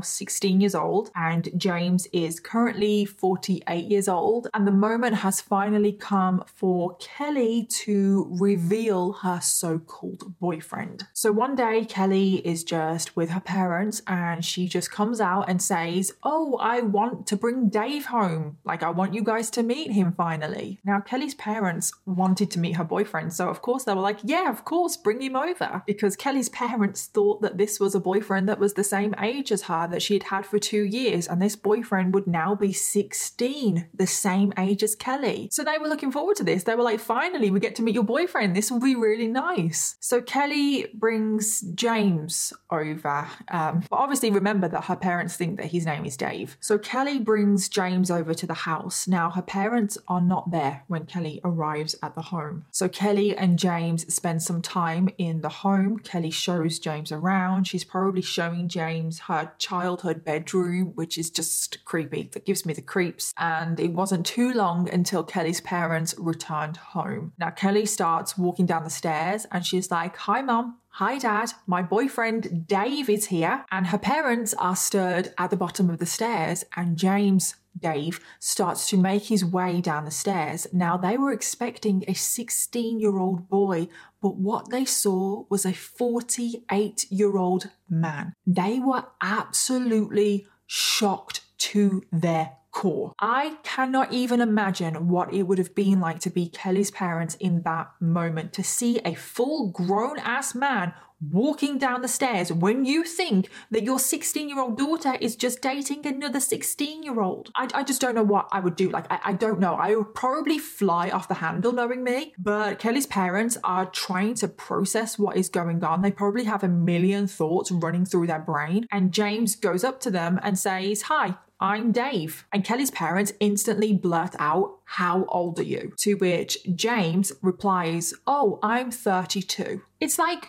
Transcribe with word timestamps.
16 0.00 0.60
years 0.60 0.74
old 0.74 1.10
and 1.14 1.48
James 1.56 2.06
is 2.12 2.40
currently 2.40 3.04
48 3.04 3.84
years 3.84 4.08
old. 4.08 4.48
And 4.54 4.66
the 4.66 4.72
moment 4.72 5.16
has 5.16 5.40
finally 5.40 5.92
come 5.92 6.44
for 6.46 6.96
Kelly 6.96 7.66
to 7.70 8.26
reveal 8.40 9.12
her 9.12 9.40
so 9.40 9.78
called 9.78 10.38
boyfriend. 10.40 11.06
So 11.12 11.32
one 11.32 11.54
day, 11.54 11.84
Kelly 11.84 12.36
is 12.46 12.64
just 12.64 13.16
with 13.16 13.30
her 13.30 13.40
parents 13.40 14.02
and 14.06 14.44
she 14.44 14.68
just 14.68 14.90
comes 14.90 15.20
out 15.20 15.48
and 15.48 15.60
says, 15.60 16.12
Oh, 16.22 16.56
I 16.60 16.80
want 16.80 17.26
to 17.28 17.36
bring 17.36 17.68
Dave 17.68 18.06
home. 18.06 18.58
Like, 18.64 18.82
I 18.82 18.90
want 18.90 19.14
you 19.14 19.22
guys 19.22 19.50
to 19.50 19.62
meet 19.62 19.92
him 19.92 20.12
finally. 20.12 20.80
Now, 20.84 21.00
Kelly's 21.00 21.34
parents 21.34 21.92
wanted 22.06 22.50
to 22.52 22.58
meet 22.58 22.76
her 22.76 22.84
boyfriend. 22.84 23.32
So, 23.32 23.48
of 23.48 23.62
course, 23.62 23.84
they 23.84 23.94
were 23.94 24.00
like, 24.00 24.18
Yeah, 24.22 24.50
of 24.50 24.64
course, 24.64 24.96
bring 24.96 25.20
him 25.20 25.36
over. 25.36 25.82
Because 25.86 26.16
Kelly's 26.16 26.48
parents 26.48 27.06
thought 27.06 27.42
that 27.42 27.58
this 27.58 27.80
was 27.80 27.94
a 27.94 28.00
boyfriend 28.00 28.48
that 28.48 28.58
was 28.58 28.67
was 28.68 28.74
the 28.74 28.84
same 28.84 29.14
age 29.18 29.50
as 29.50 29.62
her 29.62 29.88
that 29.88 30.02
she 30.02 30.12
had 30.12 30.24
had 30.24 30.44
for 30.44 30.58
two 30.58 30.82
years, 30.82 31.26
and 31.26 31.40
this 31.40 31.56
boyfriend 31.56 32.12
would 32.12 32.26
now 32.26 32.54
be 32.54 32.70
16, 32.70 33.88
the 33.94 34.06
same 34.06 34.52
age 34.58 34.82
as 34.82 34.94
Kelly. 34.94 35.48
So 35.50 35.64
they 35.64 35.78
were 35.78 35.88
looking 35.88 36.12
forward 36.12 36.36
to 36.36 36.44
this. 36.44 36.64
They 36.64 36.74
were 36.74 36.82
like, 36.82 37.00
finally, 37.00 37.50
we 37.50 37.60
get 37.60 37.74
to 37.76 37.82
meet 37.82 37.94
your 37.94 38.04
boyfriend. 38.04 38.54
This 38.54 38.70
will 38.70 38.78
be 38.78 38.94
really 38.94 39.26
nice. 39.26 39.96
So 40.00 40.20
Kelly 40.20 40.88
brings 40.92 41.62
James 41.62 42.52
over. 42.70 43.26
Um, 43.50 43.84
but 43.88 43.96
obviously, 43.96 44.30
remember 44.30 44.68
that 44.68 44.84
her 44.84 44.96
parents 44.96 45.34
think 45.34 45.56
that 45.56 45.72
his 45.72 45.86
name 45.86 46.04
is 46.04 46.18
Dave. 46.18 46.58
So 46.60 46.76
Kelly 46.76 47.18
brings 47.18 47.70
James 47.70 48.10
over 48.10 48.34
to 48.34 48.46
the 48.46 48.52
house. 48.52 49.08
Now, 49.08 49.30
her 49.30 49.40
parents 49.40 49.96
are 50.08 50.20
not 50.20 50.50
there 50.50 50.82
when 50.88 51.06
Kelly 51.06 51.40
arrives 51.42 51.94
at 52.02 52.14
the 52.14 52.20
home. 52.20 52.66
So 52.70 52.86
Kelly 52.86 53.34
and 53.34 53.58
James 53.58 54.12
spend 54.12 54.42
some 54.42 54.60
time 54.60 55.08
in 55.16 55.40
the 55.40 55.48
home. 55.48 56.00
Kelly 56.00 56.30
shows 56.30 56.78
James 56.78 57.10
around. 57.10 57.66
She's 57.66 57.84
probably 57.84 58.20
showing 58.20 58.57
James 58.66 59.20
her 59.20 59.52
childhood 59.58 60.24
bedroom, 60.24 60.92
which 60.94 61.18
is 61.18 61.30
just 61.30 61.84
creepy. 61.84 62.30
That 62.32 62.46
gives 62.46 62.64
me 62.64 62.72
the 62.72 62.82
creeps. 62.82 63.34
And 63.36 63.78
it 63.78 63.92
wasn't 63.92 64.26
too 64.26 64.52
long 64.52 64.88
until 64.88 65.22
Kelly's 65.22 65.60
parents 65.60 66.14
returned 66.18 66.78
home. 66.78 67.32
Now, 67.38 67.50
Kelly 67.50 67.84
starts 67.84 68.38
walking 68.38 68.66
down 68.66 68.84
the 68.84 68.90
stairs 68.90 69.46
and 69.52 69.64
she's 69.64 69.90
like, 69.90 70.16
Hi, 70.16 70.40
mom. 70.40 70.78
Hi, 70.92 71.16
Dad. 71.18 71.52
My 71.66 71.80
boyfriend 71.80 72.66
Dave 72.66 73.08
is 73.08 73.26
here. 73.26 73.64
And 73.70 73.86
her 73.88 73.98
parents 73.98 74.52
are 74.54 74.74
stood 74.74 75.32
at 75.38 75.50
the 75.50 75.56
bottom 75.56 75.90
of 75.90 75.98
the 75.98 76.06
stairs, 76.06 76.64
and 76.74 76.96
James, 76.96 77.54
Dave, 77.80 78.20
starts 78.38 78.88
to 78.90 78.96
make 78.96 79.24
his 79.24 79.44
way 79.44 79.80
down 79.80 80.04
the 80.04 80.10
stairs. 80.10 80.66
Now, 80.72 80.96
they 80.96 81.16
were 81.16 81.32
expecting 81.32 82.04
a 82.06 82.14
16 82.14 83.00
year 83.00 83.18
old 83.18 83.48
boy, 83.48 83.88
but 84.20 84.36
what 84.36 84.70
they 84.70 84.84
saw 84.84 85.44
was 85.48 85.64
a 85.64 85.72
48 85.72 87.06
year 87.10 87.36
old 87.36 87.70
man. 87.88 88.34
They 88.46 88.78
were 88.78 89.04
absolutely 89.22 90.46
shocked 90.66 91.42
to 91.58 92.02
their 92.12 92.52
core. 92.70 93.12
I 93.18 93.56
cannot 93.62 94.12
even 94.12 94.40
imagine 94.40 95.08
what 95.08 95.32
it 95.32 95.44
would 95.44 95.58
have 95.58 95.74
been 95.74 96.00
like 96.00 96.20
to 96.20 96.30
be 96.30 96.48
Kelly's 96.48 96.90
parents 96.90 97.34
in 97.36 97.62
that 97.62 97.90
moment 98.00 98.52
to 98.54 98.62
see 98.62 99.00
a 99.04 99.14
full 99.14 99.70
grown 99.70 100.18
ass 100.18 100.54
man 100.54 100.92
walking 101.20 101.78
down 101.78 102.02
the 102.02 102.08
stairs 102.08 102.52
when 102.52 102.84
you 102.84 103.04
think 103.04 103.48
that 103.70 103.82
your 103.82 103.98
16 103.98 104.48
year 104.48 104.60
old 104.60 104.78
daughter 104.78 105.14
is 105.20 105.36
just 105.36 105.60
dating 105.60 106.06
another 106.06 106.40
16 106.40 107.02
year 107.02 107.20
old. 107.20 107.50
I, 107.56 107.68
I, 107.74 107.82
just 107.82 108.00
don't 108.00 108.14
know 108.14 108.22
what 108.22 108.48
I 108.52 108.60
would 108.60 108.76
do. 108.76 108.90
Like, 108.90 109.10
I, 109.10 109.20
I 109.24 109.32
don't 109.32 109.58
know. 109.58 109.74
I 109.74 109.94
would 109.94 110.14
probably 110.14 110.58
fly 110.58 111.10
off 111.10 111.28
the 111.28 111.34
handle 111.34 111.72
knowing 111.72 112.04
me. 112.04 112.34
But 112.38 112.78
Kelly's 112.78 113.06
parents 113.06 113.58
are 113.64 113.86
trying 113.86 114.34
to 114.34 114.48
process 114.48 115.18
what 115.18 115.36
is 115.36 115.48
going 115.48 115.82
on. 115.82 116.02
They 116.02 116.10
probably 116.10 116.44
have 116.44 116.62
a 116.62 116.68
million 116.68 117.26
thoughts 117.26 117.70
running 117.70 118.04
through 118.04 118.28
their 118.28 118.40
brain. 118.40 118.86
And 118.90 119.12
James 119.12 119.56
goes 119.56 119.84
up 119.84 120.00
to 120.00 120.10
them 120.10 120.38
and 120.42 120.58
says, 120.58 121.02
Hi, 121.02 121.34
I'm 121.60 121.90
Dave. 121.90 122.46
And 122.52 122.64
Kelly's 122.64 122.92
parents 122.92 123.32
instantly 123.40 123.92
blurt 123.92 124.36
out, 124.38 124.78
How 124.84 125.24
old 125.24 125.58
are 125.58 125.64
you? 125.64 125.92
To 125.98 126.14
which 126.14 126.58
James 126.74 127.32
replies, 127.42 128.14
Oh, 128.26 128.60
I'm 128.62 128.92
32. 128.92 129.82
It's 130.00 130.18
like, 130.18 130.48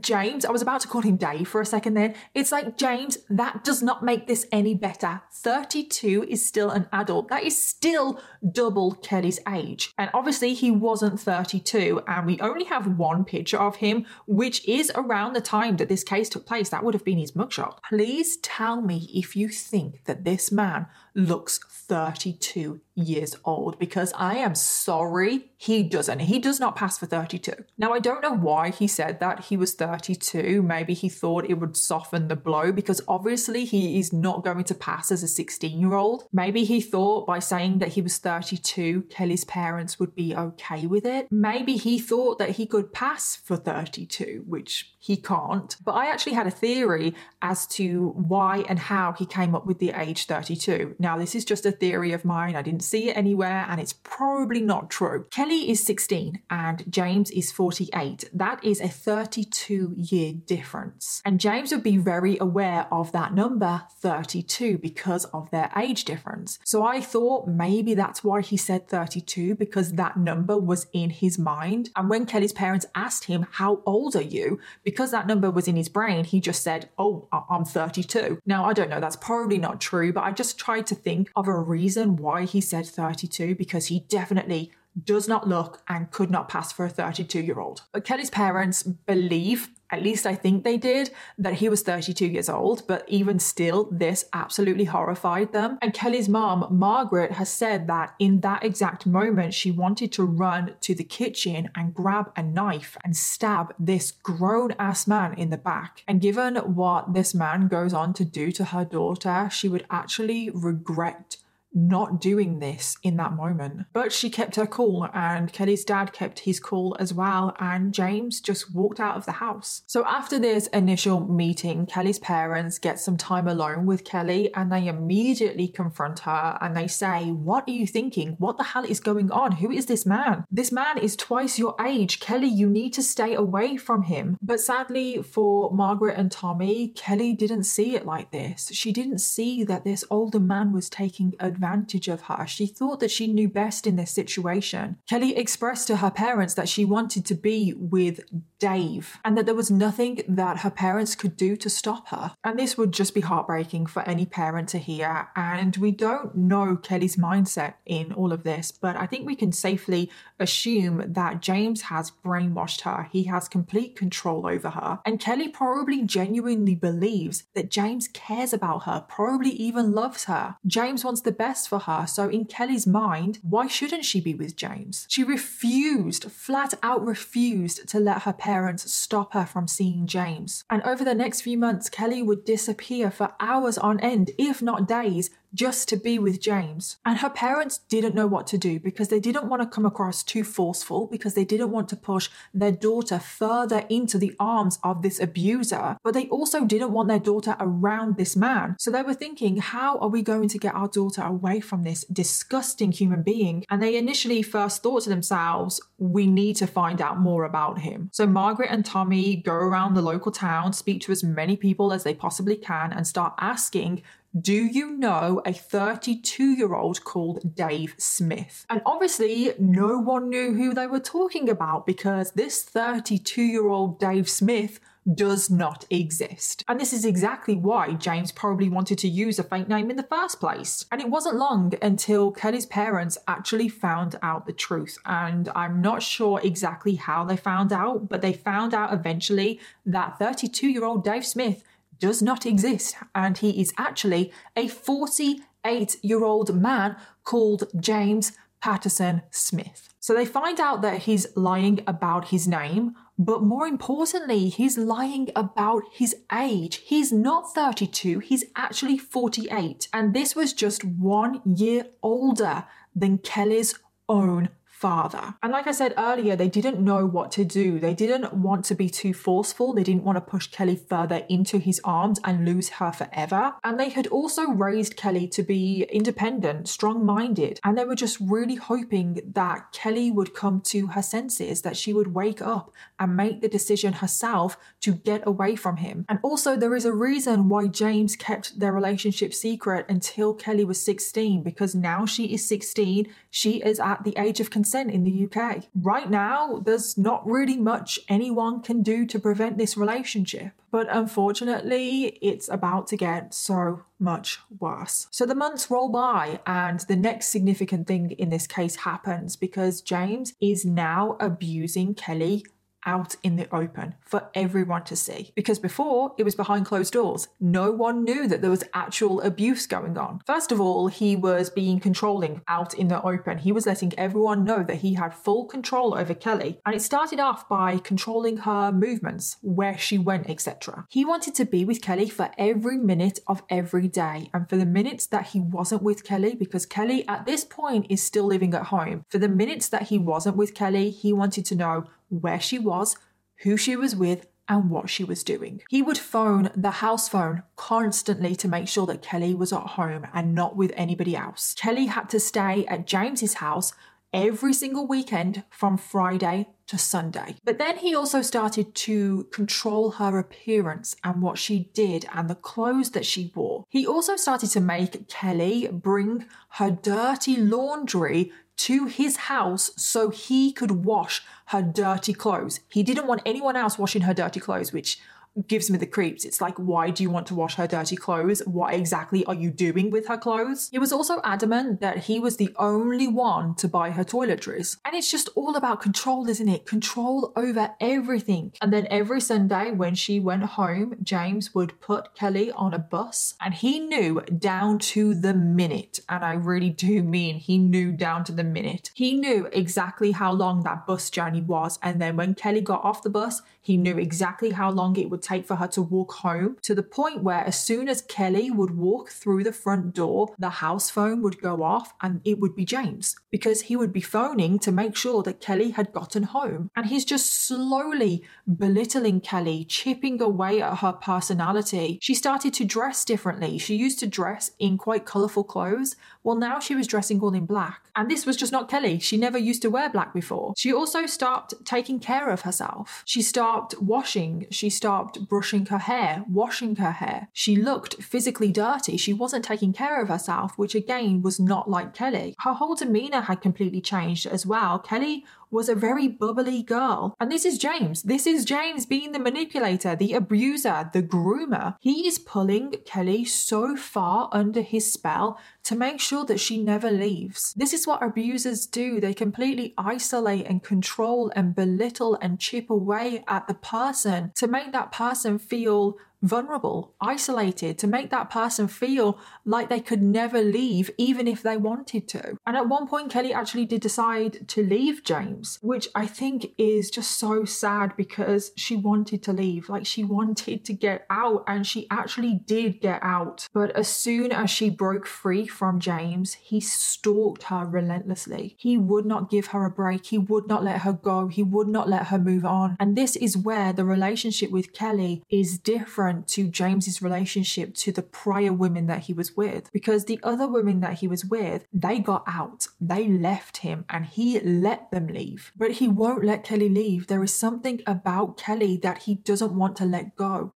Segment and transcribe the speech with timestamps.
[0.00, 2.14] James, I was about to call him Dave for a second then.
[2.32, 5.22] It's like, James, that does not make this any better.
[5.32, 7.28] 32 is still an adult.
[7.28, 8.20] That is still
[8.52, 9.92] double Kelly's age.
[9.98, 14.92] And obviously, he wasn't 32, and we only have one picture of him, which is
[14.94, 16.68] around the time that this case took place.
[16.68, 17.78] That would have been his mugshot.
[17.88, 24.36] Please tell me if you think that this man looks 32 years old because I
[24.36, 26.20] am sorry he doesn't.
[26.20, 27.52] He does not pass for 32.
[27.76, 30.62] Now, I don't know why he said that he was 32.
[30.62, 34.74] Maybe he thought it would soften the blow because obviously he is not going to
[34.74, 36.28] pass as a 16 year old.
[36.32, 41.04] Maybe he thought by saying that he was 32, Kelly's parents would be okay with
[41.04, 41.28] it.
[41.30, 45.76] Maybe he thought that he could pass for 32, which he can't.
[45.84, 49.78] But I actually had a theory as to why and how he came up with
[49.78, 50.96] the age 32.
[50.98, 52.56] Now, this is just a theory of mine.
[52.56, 55.26] I didn't see it anywhere and it's probably not true.
[55.30, 58.30] Kelly is 16 and James is 48.
[58.32, 61.22] That is a 32 year difference.
[61.24, 66.58] And James would be very aware of that number 32 because of their age difference.
[66.64, 71.38] So I thought maybe that's why he said 32 because that number was in his
[71.38, 71.90] mind.
[71.96, 74.58] And when Kelly's parents asked him, How old are you?
[74.84, 78.40] because that number was in his brain, he just said, Oh, I'm 32.
[78.46, 81.46] Now, I don't know, that's probably not true, but I just tried to think of
[81.48, 84.72] a reason why he said 32 because he definitely
[85.04, 87.82] does not look and could not pass for a 32 year old.
[87.92, 92.48] But Kelly's parents believe at least I think they did, that he was 32 years
[92.48, 95.78] old, but even still, this absolutely horrified them.
[95.80, 100.74] And Kelly's mom, Margaret, has said that in that exact moment, she wanted to run
[100.82, 105.56] to the kitchen and grab a knife and stab this grown ass man in the
[105.56, 106.04] back.
[106.06, 110.50] And given what this man goes on to do to her daughter, she would actually
[110.50, 111.38] regret
[111.74, 113.86] not doing this in that moment.
[113.92, 118.40] But she kept her cool, and Kelly's dad kept his cool as well, and James
[118.40, 119.82] just walked out of the house.
[119.86, 124.86] So, after this initial meeting, Kelly's parents get some time alone with Kelly and they
[124.86, 128.36] immediately confront her and they say, What are you thinking?
[128.38, 129.52] What the hell is going on?
[129.52, 130.44] Who is this man?
[130.50, 132.20] This man is twice your age.
[132.20, 134.36] Kelly, you need to stay away from him.
[134.42, 138.70] But sadly for Margaret and Tommy, Kelly didn't see it like this.
[138.72, 142.46] She didn't see that this older man was taking advantage advantage of her.
[142.46, 144.98] She thought that she knew best in this situation.
[145.08, 148.20] Kelly expressed to her parents that she wanted to be with
[148.60, 152.34] Dave and that there was nothing that her parents could do to stop her.
[152.44, 155.28] And this would just be heartbreaking for any parent to hear.
[155.34, 159.52] And we don't know Kelly's mindset in all of this, but I think we can
[159.52, 163.08] safely assume that James has brainwashed her.
[163.10, 165.00] He has complete control over her.
[165.04, 170.56] And Kelly probably genuinely believes that James cares about her, probably even loves her.
[170.66, 172.06] James wants the best for her.
[172.06, 175.06] So, in Kelly's mind, why shouldn't she be with James?
[175.08, 180.64] She refused, flat out refused to let her parents stop her from seeing James.
[180.70, 184.88] And over the next few months, Kelly would disappear for hours on end, if not
[184.88, 186.96] days, just to be with James.
[187.04, 190.22] And her parents didn't know what to do because they didn't want to come across
[190.22, 195.02] too forceful, because they didn't want to push their daughter further into the arms of
[195.02, 198.76] this abuser, but they also didn't want their daughter around this man.
[198.78, 202.04] So they were thinking, how are we going to get our daughter away from this
[202.04, 203.64] disgusting human being?
[203.70, 208.10] And they initially first thought to themselves, we need to find out more about him.
[208.12, 212.04] So Margaret and Tommy go around the local town, speak to as many people as
[212.04, 214.02] they possibly can, and start asking
[214.38, 218.66] do you know a 32 year old called Dave Smith?
[218.68, 223.98] And obviously, no one knew who they were talking about because this 32 year old
[223.98, 224.80] Dave Smith
[225.14, 226.64] does not exist.
[226.68, 230.02] And this is exactly why James probably wanted to use a fake name in the
[230.02, 230.84] first place.
[230.92, 234.98] And it wasn't long until Kelly's parents actually found out the truth.
[235.06, 240.18] And I'm not sure exactly how they found out, but they found out eventually that
[240.18, 241.64] 32 year old Dave Smith
[241.98, 249.22] does not exist, and he is actually a 48 year old man called James Patterson
[249.30, 249.88] Smith.
[250.00, 255.28] So they find out that he's lying about his name, but more importantly, he's lying
[255.34, 256.76] about his age.
[256.84, 259.88] He's not 32, he's actually 48.
[259.92, 263.74] And this was just one year older than Kelly's
[264.08, 264.48] own
[264.78, 265.34] father.
[265.42, 267.80] And like I said earlier, they didn't know what to do.
[267.80, 269.72] They didn't want to be too forceful.
[269.72, 273.54] They didn't want to push Kelly further into his arms and lose her forever.
[273.64, 277.58] And they had also raised Kelly to be independent, strong minded.
[277.64, 281.92] And they were just really hoping that Kelly would come to her senses, that she
[281.92, 286.04] would wake up and make the decision herself to get away from him.
[286.08, 290.80] And also, there is a reason why James kept their relationship secret until Kelly was
[290.80, 295.26] 16, because now she is 16, she is at the age of consent in the
[295.26, 295.64] UK.
[295.74, 300.52] Right now, there's not really much anyone can do to prevent this relationship.
[300.70, 305.06] But unfortunately, it's about to get so much worse.
[305.10, 309.80] So the months roll by, and the next significant thing in this case happens because
[309.80, 312.44] James is now abusing Kelly
[312.88, 315.30] out in the open for everyone to see.
[315.36, 317.28] Because before, it was behind closed doors.
[317.38, 320.22] No one knew that there was actual abuse going on.
[320.26, 323.38] First of all, he was being controlling out in the open.
[323.38, 326.60] He was letting everyone know that he had full control over Kelly.
[326.64, 330.86] And it started off by controlling her movements, where she went, etc.
[330.88, 334.30] He wanted to be with Kelly for every minute of every day.
[334.32, 338.02] And for the minutes that he wasn't with Kelly, because Kelly at this point is
[338.02, 341.54] still living at home, for the minutes that he wasn't with Kelly, he wanted to
[341.54, 342.96] know where she was,
[343.42, 345.60] who she was with, and what she was doing.
[345.68, 350.06] He would phone the house phone constantly to make sure that Kelly was at home
[350.14, 351.54] and not with anybody else.
[351.54, 353.72] Kelly had to stay at James's house
[354.12, 357.36] every single weekend from Friday to Sunday.
[357.44, 362.34] But then he also started to control her appearance and what she did and the
[362.34, 363.64] clothes that she wore.
[363.68, 370.52] He also started to make Kelly bring her dirty laundry to his house so he
[370.52, 372.60] could wash her dirty clothes.
[372.68, 374.98] He didn't want anyone else washing her dirty clothes, which
[375.46, 376.24] gives me the creeps.
[376.24, 378.42] It's like, why do you want to wash her dirty clothes?
[378.46, 380.68] What exactly are you doing with her clothes?
[380.70, 384.78] He was also adamant that he was the only one to buy her toiletries.
[384.84, 386.66] And it's just all about control, isn't it?
[386.66, 388.52] Control over everything.
[388.60, 393.34] And then every Sunday when she went home, James would put Kelly on a bus
[393.40, 396.00] and he knew down to the minute.
[396.08, 398.90] And I really do mean he knew down to the minute.
[398.94, 401.78] He knew exactly how long that bus journey was.
[401.82, 405.22] And then when Kelly got off the bus, he knew exactly how long it would
[405.22, 408.76] take for her to walk home to the point where as soon as Kelly would
[408.76, 412.64] walk through the front door, the house phone would go off and it would be
[412.64, 416.70] James because he would be phoning to make sure that Kelly had gotten home.
[416.76, 418.22] And he's just slowly
[418.56, 421.98] belittling Kelly, chipping away at her personality.
[422.00, 423.58] She started to dress differently.
[423.58, 425.96] She used to dress in quite colourful clothes.
[426.22, 427.82] Well, now she was dressing all in black.
[427.96, 428.98] And this was just not Kelly.
[428.98, 430.54] She never used to wear black before.
[430.56, 433.02] She also stopped taking care of herself.
[433.06, 434.46] She stopped washing.
[434.50, 437.28] She stopped brushing her hair, washing her hair.
[437.32, 438.96] She looked physically dirty.
[438.96, 442.34] She wasn't taking care of herself, which again was not like Kelly.
[442.40, 444.78] Her whole demeanor had completely changed as well.
[444.78, 447.14] Kelly was a very bubbly girl.
[447.20, 448.02] And this is James.
[448.02, 451.76] This is James being the manipulator, the abuser, the groomer.
[451.80, 456.90] He is pulling Kelly so far under his spell to make sure that she never
[456.90, 457.54] leaves.
[457.54, 459.00] This is what abusers do.
[459.00, 464.72] They completely isolate and control and belittle and chip away at the person to make
[464.72, 470.90] that person feel vulnerable, isolated, to make that person feel like they could never leave,
[470.98, 472.36] even if they wanted to.
[472.46, 476.90] And at one point, Kelly actually did decide to leave James, which I think is
[476.90, 479.68] just so sad because she wanted to leave.
[479.68, 483.46] Like she wanted to get out, and she actually did get out.
[483.52, 488.56] But as soon as she broke free from James, he stalked her relentlessly.
[488.58, 491.68] He would not give her a break, he would not let her go, he would
[491.68, 492.76] not let her move on.
[492.80, 498.02] And this is where the relationship with Kelly is different to James's relationship to the
[498.02, 501.98] prior women that he was with because the other women that he was with, they
[501.98, 505.52] got out, they left him, and he let them leave.
[505.56, 507.06] But he won't let Kelly leave.
[507.06, 510.52] There is something about Kelly that he doesn't want to let go.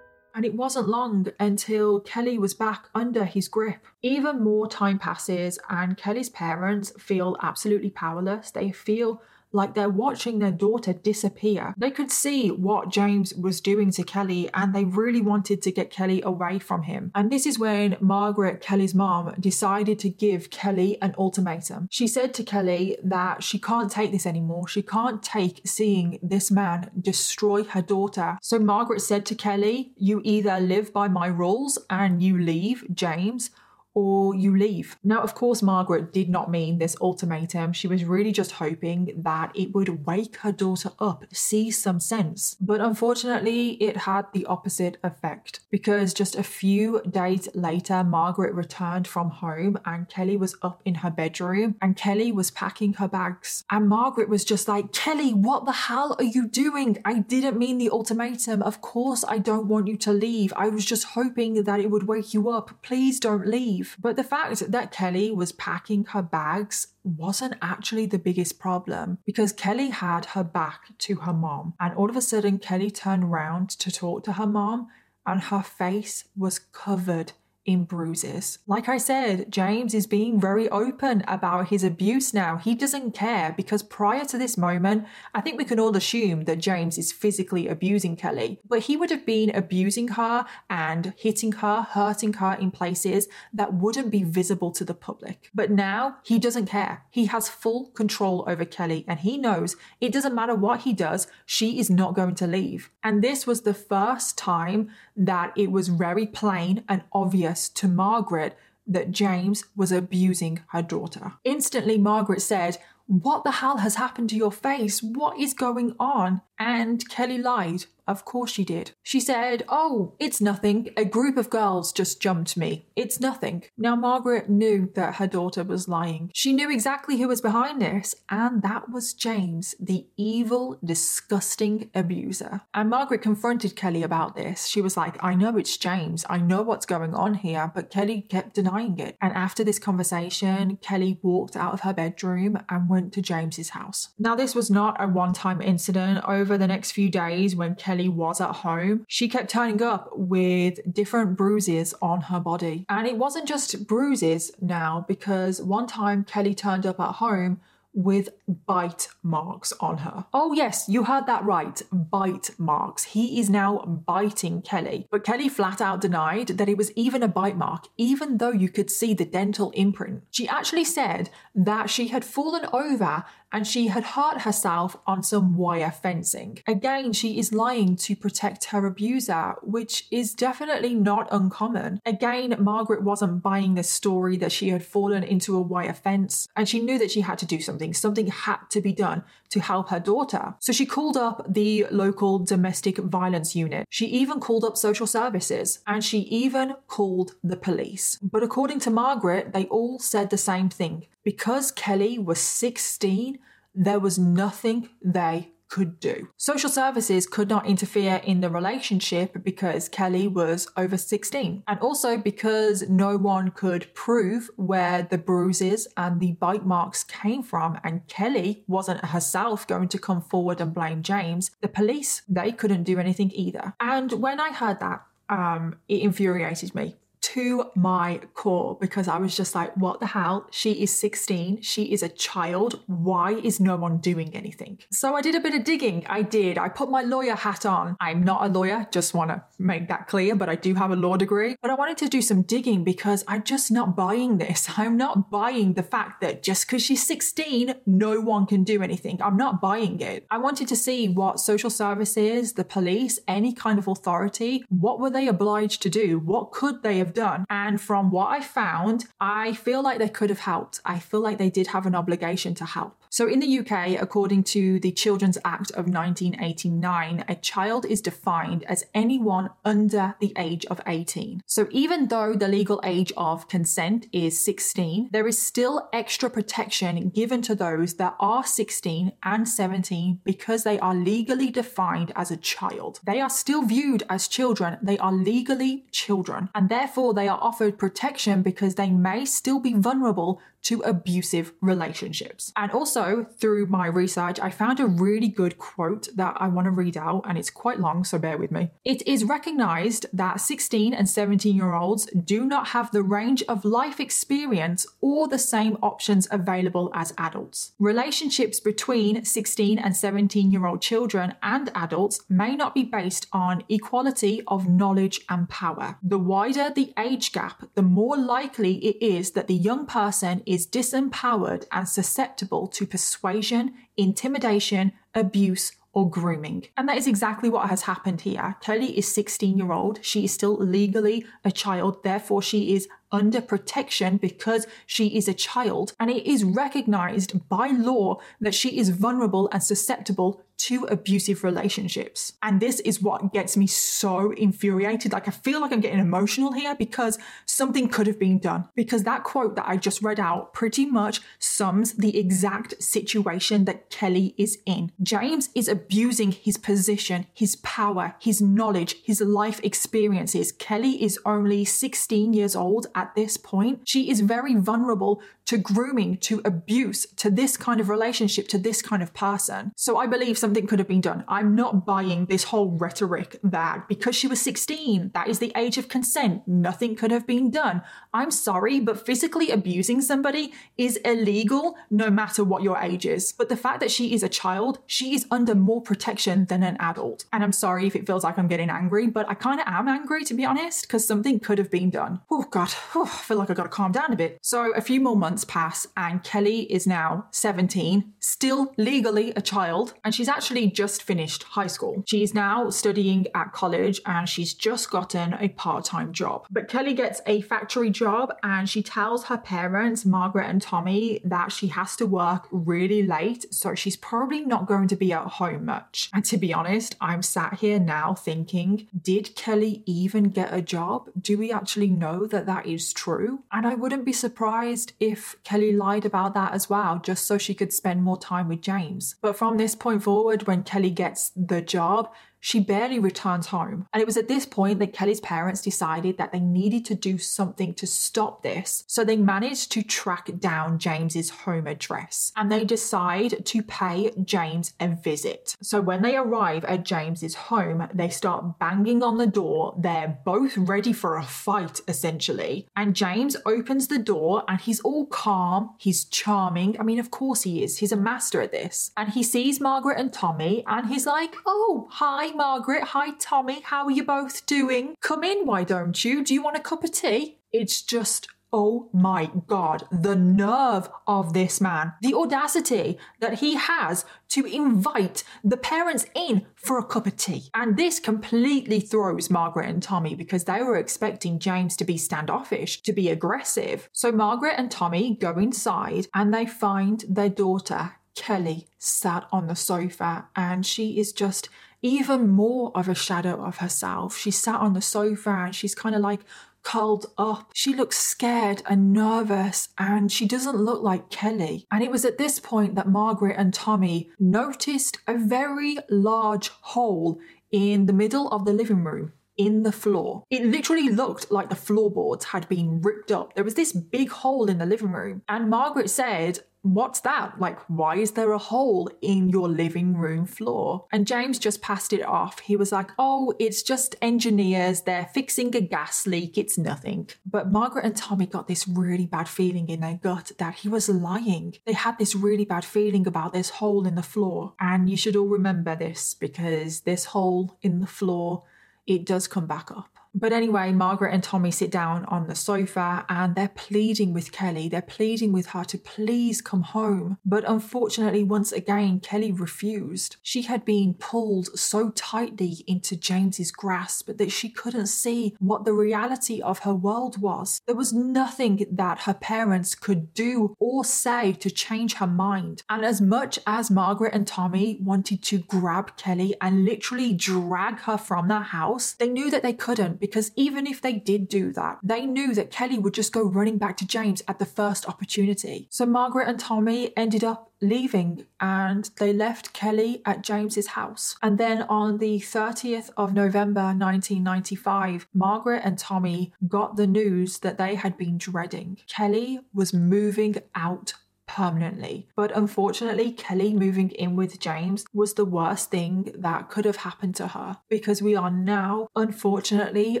[0.46, 3.84] It wasn't long until Kelly was back under his grip.
[4.00, 8.52] Even more time passes, and Kelly's parents feel absolutely powerless.
[8.52, 9.20] They feel
[9.52, 11.74] like they're watching their daughter disappear.
[11.76, 15.90] They could see what James was doing to Kelly and they really wanted to get
[15.90, 17.10] Kelly away from him.
[17.14, 21.88] And this is when Margaret, Kelly's mom, decided to give Kelly an ultimatum.
[21.90, 24.68] She said to Kelly that she can't take this anymore.
[24.68, 28.38] She can't take seeing this man destroy her daughter.
[28.42, 33.50] So Margaret said to Kelly, You either live by my rules and you leave James
[33.96, 34.98] or you leave.
[35.02, 37.72] Now, of course, Margaret did not mean this ultimatum.
[37.72, 42.56] She was really just hoping that it would wake her daughter up, see some sense.
[42.60, 49.08] But unfortunately, it had the opposite effect because just a few days later, Margaret returned
[49.08, 53.64] from home and Kelly was up in her bedroom and Kelly was packing her bags.
[53.70, 56.98] And Margaret was just like, Kelly, what the hell are you doing?
[57.06, 58.60] I didn't mean the ultimatum.
[58.60, 60.52] Of course, I don't want you to leave.
[60.54, 62.82] I was just hoping that it would wake you up.
[62.82, 68.18] Please don't leave But the fact that Kelly was packing her bags wasn't actually the
[68.18, 71.74] biggest problem because Kelly had her back to her mom.
[71.78, 74.88] And all of a sudden, Kelly turned around to talk to her mom,
[75.24, 77.32] and her face was covered
[77.66, 78.58] in bruises.
[78.66, 82.56] Like I said, James is being very open about his abuse now.
[82.56, 86.58] He doesn't care because prior to this moment, I think we can all assume that
[86.58, 91.82] James is physically abusing Kelly, but he would have been abusing her and hitting her,
[91.82, 95.50] hurting her in places that wouldn't be visible to the public.
[95.54, 97.04] But now he doesn't care.
[97.10, 101.26] He has full control over Kelly and he knows it doesn't matter what he does,
[101.44, 102.90] she is not going to leave.
[103.02, 108.56] And this was the first time that it was very plain and obvious to Margaret
[108.86, 111.32] that James was abusing her daughter.
[111.44, 115.02] Instantly, Margaret said, What the hell has happened to your face?
[115.02, 116.42] What is going on?
[116.58, 117.84] And Kelly lied.
[118.06, 118.92] Of course she did.
[119.02, 120.90] She said, Oh, it's nothing.
[120.96, 122.86] A group of girls just jumped me.
[122.94, 123.64] It's nothing.
[123.76, 126.30] Now, Margaret knew that her daughter was lying.
[126.32, 132.60] She knew exactly who was behind this, and that was James, the evil, disgusting abuser.
[132.72, 134.66] And Margaret confronted Kelly about this.
[134.66, 136.24] She was like, I know it's James.
[136.28, 139.16] I know what's going on here, but Kelly kept denying it.
[139.20, 144.10] And after this conversation, Kelly walked out of her bedroom and went to James's house.
[144.18, 146.24] Now, this was not a one time incident.
[146.26, 150.10] Over the next few days, when Kelly Kelly was at home, she kept turning up
[150.12, 152.84] with different bruises on her body.
[152.90, 157.60] And it wasn't just bruises now, because one time Kelly turned up at home
[157.94, 158.28] with
[158.66, 160.26] bite marks on her.
[160.34, 161.80] Oh, yes, you heard that right.
[161.90, 163.04] Bite marks.
[163.04, 165.08] He is now biting Kelly.
[165.10, 168.68] But Kelly flat out denied that it was even a bite mark, even though you
[168.68, 170.24] could see the dental imprint.
[170.30, 175.56] She actually said that she had fallen over and she had hurt herself on some
[175.56, 176.58] wire fencing.
[176.66, 182.00] Again, she is lying to protect her abuser, which is definitely not uncommon.
[182.04, 186.68] Again, Margaret wasn't buying the story that she had fallen into a wire fence, and
[186.68, 187.94] she knew that she had to do something.
[187.94, 190.54] Something had to be done to help her daughter.
[190.60, 193.86] So she called up the local domestic violence unit.
[193.90, 198.18] She even called up social services, and she even called the police.
[198.22, 201.06] But according to Margaret, they all said the same thing.
[201.26, 203.40] Because Kelly was 16,
[203.74, 206.28] there was nothing they could do.
[206.36, 212.16] Social services could not interfere in the relationship because Kelly was over 16, and also
[212.16, 218.06] because no one could prove where the bruises and the bite marks came from, and
[218.06, 221.50] Kelly wasn't herself going to come forward and blame James.
[221.60, 223.74] The police, they couldn't do anything either.
[223.80, 226.94] And when I heard that, um, it infuriated me
[227.26, 230.46] to my core because I was just like, what the hell?
[230.52, 231.60] She is 16.
[231.60, 232.80] She is a child.
[232.86, 234.78] Why is no one doing anything?
[234.92, 236.06] So I did a bit of digging.
[236.08, 236.56] I did.
[236.56, 237.96] I put my lawyer hat on.
[238.00, 240.96] I'm not a lawyer, just want to make that clear, but I do have a
[240.96, 241.56] law degree.
[241.60, 244.68] But I wanted to do some digging because I'm just not buying this.
[244.76, 249.20] I'm not buying the fact that just because she's 16, no one can do anything.
[249.20, 250.26] I'm not buying it.
[250.30, 255.10] I wanted to see what social services, the police, any kind of authority, what were
[255.10, 256.20] they obliged to do?
[256.20, 257.44] What could they have done?
[257.50, 260.80] And from what I found, I feel like they could have helped.
[260.84, 262.94] I feel like they did have an obligation to help.
[263.10, 268.64] So, in the UK, according to the Children's Act of 1989, a child is defined
[268.64, 271.42] as anyone under the age of 18.
[271.46, 277.08] So, even though the legal age of consent is 16, there is still extra protection
[277.10, 282.36] given to those that are 16 and 17 because they are legally defined as a
[282.36, 283.00] child.
[283.04, 287.78] They are still viewed as children, they are legally children, and therefore they are offered
[287.78, 292.52] protection because they may still be vulnerable to abusive relationships.
[292.56, 296.72] And also, through my research, I found a really good quote that I want to
[296.72, 298.70] read out, and it's quite long, so bear with me.
[298.84, 303.64] It is recognized that 16 and 17 year olds do not have the range of
[303.64, 307.72] life experience or the same options available as adults.
[307.78, 313.62] Relationships between 16 and 17 year old children and adults may not be based on
[313.68, 315.96] equality of knowledge and power.
[316.02, 320.55] The wider the age gap, the more likely it is that the young person is
[320.56, 326.64] is disempowered and susceptible to persuasion, intimidation, abuse, or grooming.
[326.78, 328.56] And that is exactly what has happened here.
[328.62, 329.98] Kelly is 16 year old.
[330.02, 332.02] She is still legally a child.
[332.02, 335.92] Therefore, she is under protection because she is a child.
[335.98, 342.32] And it is recognized by law that she is vulnerable and susceptible to abusive relationships.
[342.42, 345.12] And this is what gets me so infuriated.
[345.12, 348.68] Like, I feel like I'm getting emotional here because something could have been done.
[348.74, 353.90] Because that quote that I just read out pretty much sums the exact situation that
[353.90, 354.92] Kelly is in.
[355.02, 360.52] James is abusing his position, his power, his knowledge, his life experiences.
[360.52, 363.86] Kelly is only 16 years old at this point.
[363.86, 368.82] She is very vulnerable to grooming, to abuse, to this kind of relationship, to this
[368.82, 369.72] kind of person.
[369.76, 371.24] So I believe something could have been done.
[371.28, 375.78] I'm not buying this whole rhetoric that because she was 16, that is the age
[375.78, 377.82] of consent, nothing could have been done.
[378.12, 383.32] I'm sorry, but physically abusing somebody is illegal no matter what your age is.
[383.32, 386.76] But the fact that she is a child, she is under more protection than an
[386.80, 387.24] adult.
[387.32, 389.86] And I'm sorry if it feels like I'm getting angry, but I kind of am
[389.86, 392.20] angry to be honest, because something could have been done.
[392.30, 394.38] Oh God, oh, I feel like I gotta calm down a bit.
[394.42, 399.42] So a few more months months pass, and Kelly is now 17, still legally a
[399.42, 402.02] child, and she's actually just finished high school.
[402.06, 406.46] She's now studying at college and she's just gotten a part time job.
[406.50, 411.52] But Kelly gets a factory job and she tells her parents, Margaret and Tommy, that
[411.52, 415.66] she has to work really late, so she's probably not going to be at home
[415.66, 416.08] much.
[416.14, 421.10] And to be honest, I'm sat here now thinking, did Kelly even get a job?
[421.20, 423.42] Do we actually know that that is true?
[423.52, 427.54] And I wouldn't be surprised if Kelly lied about that as well, just so she
[427.54, 429.16] could spend more time with James.
[429.20, 432.12] But from this point forward, when Kelly gets the job,
[432.46, 433.88] she barely returns home.
[433.92, 437.18] And it was at this point that Kelly's parents decided that they needed to do
[437.18, 438.84] something to stop this.
[438.86, 444.74] So they managed to track down James's home address and they decide to pay James
[444.78, 445.56] a visit.
[445.60, 449.74] So when they arrive at James's home, they start banging on the door.
[449.76, 452.68] They're both ready for a fight, essentially.
[452.76, 456.78] And James opens the door and he's all calm, he's charming.
[456.78, 457.78] I mean, of course he is.
[457.78, 458.92] He's a master at this.
[458.96, 462.84] And he sees Margaret and Tommy and he's like, Oh, hi, Margaret.
[462.84, 463.60] Hi, Tommy.
[463.60, 464.94] How are you both doing?
[465.00, 466.22] Come in, why don't you?
[466.22, 467.38] Do you want a cup of tea?
[467.50, 474.04] It's just Oh my God, the nerve of this man, the audacity that he has
[474.28, 477.50] to invite the parents in for a cup of tea.
[477.54, 482.82] And this completely throws Margaret and Tommy because they were expecting James to be standoffish,
[482.82, 483.90] to be aggressive.
[483.92, 489.56] So Margaret and Tommy go inside and they find their daughter, Kelly, sat on the
[489.56, 491.48] sofa and she is just
[491.82, 494.16] even more of a shadow of herself.
[494.16, 496.20] She sat on the sofa and she's kind of like
[496.62, 497.50] curled up.
[497.54, 501.64] She looks scared and nervous and she doesn't look like Kelly.
[501.70, 507.20] And it was at this point that Margaret and Tommy noticed a very large hole
[507.52, 509.12] in the middle of the living room.
[509.36, 510.24] In the floor.
[510.30, 513.34] It literally looked like the floorboards had been ripped up.
[513.34, 515.22] There was this big hole in the living room.
[515.28, 517.38] And Margaret said, What's that?
[517.38, 520.86] Like, why is there a hole in your living room floor?
[520.90, 522.40] And James just passed it off.
[522.40, 524.80] He was like, Oh, it's just engineers.
[524.80, 526.36] They're fixing a gas leak.
[526.36, 527.08] It's nothing.
[527.24, 530.88] But Margaret and Tommy got this really bad feeling in their gut that he was
[530.88, 531.54] lying.
[531.66, 534.54] They had this really bad feeling about this hole in the floor.
[534.58, 538.42] And you should all remember this because this hole in the floor,
[538.86, 539.95] it does come back up.
[540.18, 544.66] But anyway, Margaret and Tommy sit down on the sofa and they're pleading with Kelly.
[544.66, 547.18] They're pleading with her to please come home.
[547.22, 550.16] But unfortunately, once again, Kelly refused.
[550.22, 555.74] She had been pulled so tightly into James's grasp that she couldn't see what the
[555.74, 557.60] reality of her world was.
[557.66, 562.62] There was nothing that her parents could do or say to change her mind.
[562.70, 567.98] And as much as Margaret and Tommy wanted to grab Kelly and literally drag her
[567.98, 571.78] from the house, they knew that they couldn't because even if they did do that,
[571.82, 575.66] they knew that Kelly would just go running back to James at the first opportunity.
[575.70, 581.16] So Margaret and Tommy ended up leaving and they left Kelly at James's house.
[581.22, 587.58] And then on the 30th of November 1995, Margaret and Tommy got the news that
[587.58, 588.78] they had been dreading.
[588.88, 590.94] Kelly was moving out
[591.26, 592.08] permanently.
[592.16, 597.14] But unfortunately, Kelly moving in with James was the worst thing that could have happened
[597.16, 600.00] to her because we are now, unfortunately,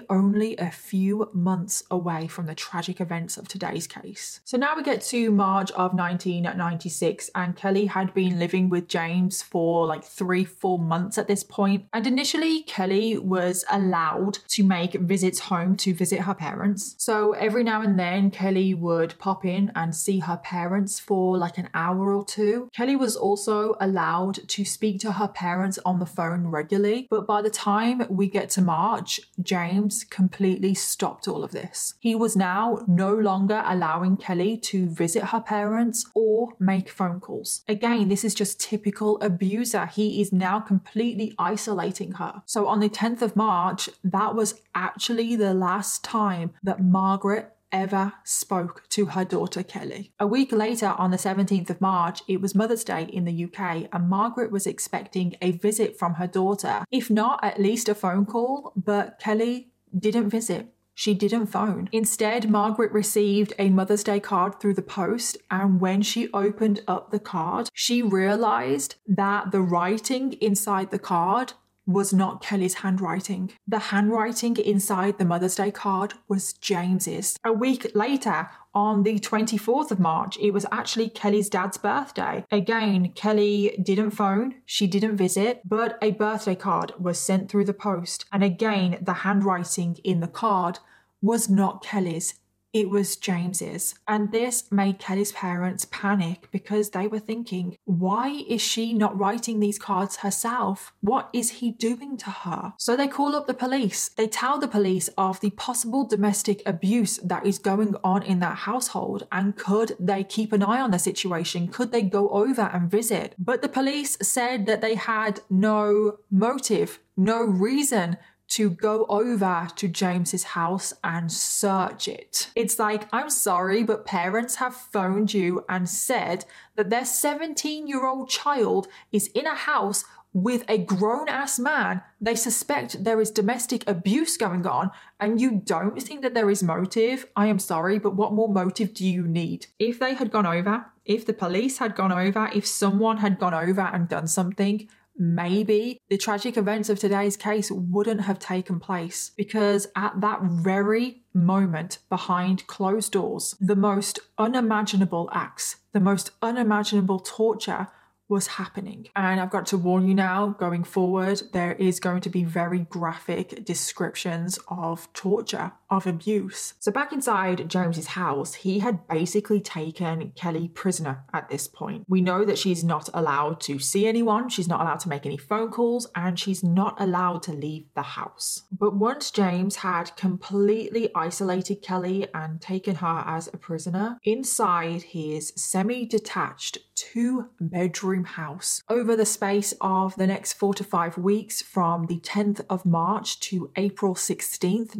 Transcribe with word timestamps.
only 0.08 0.56
a 0.56 0.70
few 0.70 1.28
months 1.32 1.82
away 1.90 2.26
from 2.26 2.46
the 2.46 2.54
tragic 2.54 3.00
events 3.00 3.36
of 3.36 3.48
today's 3.48 3.86
case. 3.86 4.40
So 4.44 4.56
now 4.56 4.76
we 4.76 4.82
get 4.82 5.00
to 5.02 5.30
March 5.30 5.70
of 5.72 5.92
1996, 5.92 7.30
and 7.34 7.56
Kelly 7.56 7.86
had 7.86 8.14
been 8.14 8.38
living 8.38 8.68
with 8.68 8.88
James 8.88 9.42
for 9.42 9.86
like 9.86 10.04
three, 10.04 10.44
four 10.44 10.78
months 10.78 11.18
at 11.18 11.28
this 11.28 11.42
point. 11.42 11.86
And 11.92 12.06
initially, 12.06 12.62
Kelly 12.62 13.18
was 13.18 13.64
allowed 13.70 14.38
to 14.48 14.62
make 14.62 14.92
visits 14.94 15.40
home 15.40 15.76
to 15.78 15.92
visit 15.92 16.20
her 16.20 16.34
parents. 16.34 16.94
So 16.98 17.32
every 17.32 17.64
now 17.64 17.82
and 17.82 17.98
then, 17.98 18.30
Kelly 18.30 18.74
would 18.74 19.18
pop 19.18 19.44
in 19.44 19.72
and 19.74 19.94
see 19.94 20.20
her 20.20 20.36
parents 20.36 21.00
for 21.00 21.15
for 21.16 21.38
like 21.38 21.56
an 21.56 21.70
hour 21.72 22.14
or 22.14 22.22
two. 22.26 22.68
Kelly 22.74 22.94
was 22.94 23.16
also 23.16 23.74
allowed 23.80 24.46
to 24.48 24.66
speak 24.66 25.00
to 25.00 25.12
her 25.12 25.28
parents 25.28 25.78
on 25.82 25.98
the 25.98 26.04
phone 26.04 26.48
regularly, 26.48 27.06
but 27.08 27.26
by 27.26 27.40
the 27.40 27.48
time 27.48 28.02
we 28.10 28.28
get 28.28 28.50
to 28.50 28.60
March, 28.60 29.18
James 29.40 30.04
completely 30.04 30.74
stopped 30.74 31.26
all 31.26 31.42
of 31.42 31.52
this. 31.52 31.94
He 32.00 32.14
was 32.14 32.36
now 32.36 32.84
no 32.86 33.14
longer 33.14 33.62
allowing 33.64 34.18
Kelly 34.18 34.58
to 34.58 34.90
visit 34.90 35.24
her 35.32 35.40
parents 35.40 36.04
or 36.14 36.52
make 36.60 36.90
phone 36.90 37.18
calls. 37.18 37.62
Again, 37.66 38.10
this 38.10 38.22
is 38.22 38.34
just 38.34 38.60
typical 38.60 39.18
abuser. 39.22 39.86
He 39.86 40.20
is 40.20 40.34
now 40.34 40.60
completely 40.60 41.34
isolating 41.38 42.12
her. 42.12 42.42
So 42.44 42.66
on 42.66 42.80
the 42.80 42.90
10th 42.90 43.22
of 43.22 43.36
March, 43.36 43.88
that 44.04 44.34
was 44.34 44.60
actually 44.74 45.34
the 45.34 45.54
last 45.54 46.04
time 46.04 46.52
that 46.62 46.84
Margaret 46.84 47.55
ever 47.76 48.14
spoke 48.24 48.88
to 48.88 49.06
her 49.06 49.24
daughter 49.24 49.62
Kelly. 49.62 50.12
A 50.18 50.26
week 50.26 50.50
later, 50.50 50.94
on 50.96 51.10
the 51.10 51.18
17th 51.18 51.68
of 51.68 51.80
March, 51.80 52.22
it 52.26 52.40
was 52.40 52.54
Mother's 52.54 52.84
Day 52.84 53.02
in 53.12 53.26
the 53.26 53.44
UK, 53.44 53.88
and 53.92 54.08
Margaret 54.08 54.50
was 54.50 54.66
expecting 54.66 55.36
a 55.42 55.52
visit 55.52 55.98
from 55.98 56.14
her 56.14 56.26
daughter, 56.26 56.84
if 56.90 57.10
not 57.10 57.38
at 57.44 57.60
least 57.60 57.88
a 57.88 57.94
phone 57.94 58.24
call, 58.24 58.72
but 58.74 59.18
Kelly 59.18 59.68
didn't 59.96 60.30
visit. 60.30 60.72
She 60.94 61.12
didn't 61.12 61.48
phone. 61.48 61.90
Instead, 61.92 62.48
Margaret 62.48 62.90
received 62.90 63.52
a 63.58 63.68
Mother's 63.68 64.02
Day 64.02 64.18
card 64.18 64.58
through 64.58 64.72
the 64.72 64.80
post, 64.80 65.36
and 65.50 65.78
when 65.78 66.00
she 66.00 66.32
opened 66.32 66.80
up 66.88 67.10
the 67.10 67.18
card, 67.18 67.68
she 67.74 68.00
realized 68.00 68.94
that 69.06 69.52
the 69.52 69.60
writing 69.60 70.32
inside 70.40 70.90
the 70.90 70.98
card 70.98 71.52
was 71.86 72.12
not 72.12 72.42
Kelly's 72.42 72.74
handwriting. 72.74 73.52
The 73.66 73.78
handwriting 73.78 74.56
inside 74.56 75.18
the 75.18 75.24
Mother's 75.24 75.54
Day 75.54 75.70
card 75.70 76.14
was 76.28 76.52
James's. 76.54 77.38
A 77.44 77.52
week 77.52 77.92
later, 77.94 78.50
on 78.74 79.04
the 79.04 79.18
24th 79.18 79.90
of 79.90 80.00
March, 80.00 80.36
it 80.38 80.50
was 80.50 80.66
actually 80.70 81.08
Kelly's 81.08 81.48
dad's 81.48 81.78
birthday. 81.78 82.44
Again, 82.50 83.12
Kelly 83.14 83.78
didn't 83.82 84.10
phone, 84.10 84.56
she 84.66 84.86
didn't 84.86 85.16
visit, 85.16 85.62
but 85.64 85.96
a 86.02 86.10
birthday 86.10 86.56
card 86.56 86.92
was 86.98 87.18
sent 87.18 87.50
through 87.50 87.64
the 87.64 87.72
post. 87.72 88.26
And 88.32 88.44
again, 88.44 88.98
the 89.00 89.14
handwriting 89.14 89.96
in 90.04 90.20
the 90.20 90.28
card 90.28 90.80
was 91.22 91.48
not 91.48 91.82
Kelly's, 91.82 92.34
it 92.72 92.90
was 92.90 93.16
James's. 93.16 93.94
And 94.06 94.32
this 94.32 94.70
made 94.70 94.98
Kelly's 94.98 95.32
parents 95.32 95.86
panic 95.90 96.48
because 96.50 96.90
they 96.90 97.06
were 97.06 97.18
thinking, 97.18 97.76
why 97.84 98.44
is 98.48 98.60
she 98.60 98.92
not 98.92 99.18
writing 99.18 99.60
these 99.60 99.78
cards 99.78 100.16
herself? 100.16 100.92
What 101.00 101.30
is 101.32 101.50
he 101.52 101.72
doing 101.72 102.16
to 102.18 102.30
her? 102.30 102.74
So 102.78 102.96
they 102.96 103.08
call 103.08 103.34
up 103.34 103.46
the 103.46 103.54
police. 103.54 104.10
They 104.10 104.26
tell 104.26 104.58
the 104.58 104.68
police 104.68 105.08
of 105.16 105.40
the 105.40 105.50
possible 105.50 106.06
domestic 106.06 106.62
abuse 106.66 107.18
that 107.18 107.46
is 107.46 107.58
going 107.58 107.94
on 108.04 108.22
in 108.22 108.40
that 108.40 108.58
household 108.58 109.26
and 109.32 109.56
could 109.56 109.96
they 109.98 110.24
keep 110.24 110.52
an 110.52 110.62
eye 110.62 110.80
on 110.80 110.90
the 110.90 110.98
situation? 110.98 111.68
Could 111.68 111.92
they 111.92 112.02
go 112.02 112.28
over 112.30 112.62
and 112.62 112.90
visit? 112.90 113.34
But 113.38 113.62
the 113.62 113.68
police 113.68 114.18
said 114.20 114.66
that 114.66 114.80
they 114.80 114.94
had 114.94 115.40
no 115.48 116.18
motive, 116.30 116.98
no 117.16 117.42
reason 117.42 118.18
to 118.48 118.70
go 118.70 119.06
over 119.08 119.68
to 119.76 119.88
James's 119.88 120.44
house 120.44 120.92
and 121.02 121.30
search 121.30 122.08
it. 122.08 122.50
It's 122.54 122.78
like, 122.78 123.08
I'm 123.12 123.30
sorry, 123.30 123.82
but 123.82 124.06
parents 124.06 124.56
have 124.56 124.74
phoned 124.74 125.34
you 125.34 125.64
and 125.68 125.88
said 125.88 126.44
that 126.76 126.90
their 126.90 127.04
17 127.04 127.86
year 127.86 128.06
old 128.06 128.28
child 128.28 128.88
is 129.12 129.28
in 129.28 129.46
a 129.46 129.54
house 129.54 130.04
with 130.36 130.64
a 130.68 130.76
grown 130.76 131.30
ass 131.30 131.58
man. 131.58 132.02
They 132.20 132.34
suspect 132.34 133.02
there 133.02 133.22
is 133.22 133.30
domestic 133.30 133.88
abuse 133.88 134.36
going 134.36 134.66
on, 134.66 134.90
and 135.18 135.40
you 135.40 135.62
don't 135.64 136.00
think 136.00 136.20
that 136.20 136.34
there 136.34 136.50
is 136.50 136.62
motive. 136.62 137.26
I 137.34 137.46
am 137.46 137.58
sorry, 137.58 137.98
but 137.98 138.14
what 138.14 138.34
more 138.34 138.48
motive 138.48 138.92
do 138.92 139.06
you 139.06 139.26
need? 139.26 139.68
If 139.78 139.98
they 139.98 140.12
had 140.12 140.30
gone 140.30 140.44
over, 140.44 140.84
if 141.06 141.24
the 141.24 141.32
police 141.32 141.78
had 141.78 141.96
gone 141.96 142.12
over, 142.12 142.50
if 142.54 142.66
someone 142.66 143.16
had 143.16 143.38
gone 143.38 143.54
over 143.54 143.80
and 143.80 144.10
done 144.10 144.26
something, 144.26 144.86
maybe 145.18 146.00
the 146.08 146.18
tragic 146.18 146.56
events 146.56 146.88
of 146.88 146.98
today's 146.98 147.36
case 147.36 147.70
wouldn't 147.70 148.22
have 148.22 148.38
taken 148.38 148.80
place 148.80 149.30
because 149.36 149.86
at 149.96 150.20
that 150.20 150.42
very 150.42 151.22
moment 151.32 151.98
behind 152.08 152.66
closed 152.66 153.12
doors, 153.12 153.54
the 153.60 153.76
most 153.76 154.18
unimaginable 154.38 155.28
acts, 155.32 155.76
the 155.92 156.00
most 156.00 156.30
unimaginable 156.42 157.20
torture 157.20 157.88
was 158.28 158.48
happening. 158.48 159.08
And 159.14 159.40
I've 159.40 159.50
got 159.50 159.66
to 159.66 159.78
warn 159.78 160.08
you 160.08 160.14
now, 160.14 160.48
going 160.58 160.82
forward, 160.82 161.42
there 161.52 161.74
is 161.74 162.00
going 162.00 162.22
to 162.22 162.30
be 162.30 162.42
very 162.42 162.80
graphic 162.80 163.64
descriptions 163.64 164.58
of 164.68 165.12
torture, 165.12 165.72
of 165.90 166.06
abuse. 166.06 166.74
So, 166.78 166.90
back 166.90 167.12
inside 167.12 167.68
James's 167.68 168.08
house, 168.08 168.54
he 168.54 168.80
had 168.80 169.06
basically 169.08 169.60
taken 169.60 170.32
Kelly 170.34 170.68
prisoner 170.68 171.24
at 171.32 171.48
this 171.48 171.68
point. 171.68 172.04
We 172.08 172.20
know 172.20 172.44
that 172.44 172.58
she's 172.58 172.82
not 172.82 173.08
allowed 173.14 173.60
to 173.62 173.78
see 173.78 174.06
anyone, 174.06 174.48
she's 174.48 174.68
not 174.68 174.80
allowed 174.80 175.00
to 175.00 175.08
make 175.08 175.26
any 175.26 175.36
phone 175.36 175.70
calls, 175.70 176.08
and 176.14 176.38
she's 176.38 176.62
not 176.62 177.00
allowed 177.00 177.42
to 177.44 177.52
leave 177.52 177.86
the 177.94 178.02
house. 178.02 178.62
But 178.72 178.96
once 178.96 179.30
James 179.30 179.76
had 179.76 180.16
completely 180.16 181.10
isolated 181.14 181.82
Kelly 181.82 182.26
and 182.34 182.60
taken 182.60 182.96
her 182.96 183.22
as 183.26 183.48
a 183.48 183.56
prisoner, 183.56 184.18
inside 184.24 185.02
his 185.02 185.52
semi 185.56 186.06
detached 186.06 186.78
two 186.96 187.48
bedroom 187.60 188.24
house. 188.24 188.82
Over 188.88 189.14
the 189.16 189.26
space 189.26 189.74
of 189.80 190.16
the 190.16 190.26
next 190.26 190.54
four 190.54 190.74
to 190.74 190.84
five 190.84 191.18
weeks, 191.18 191.62
from 191.62 192.06
the 192.06 192.18
10th 192.20 192.64
of 192.68 192.86
March 192.86 193.38
to 193.40 193.70
April 193.76 194.14
16th, 194.14 194.96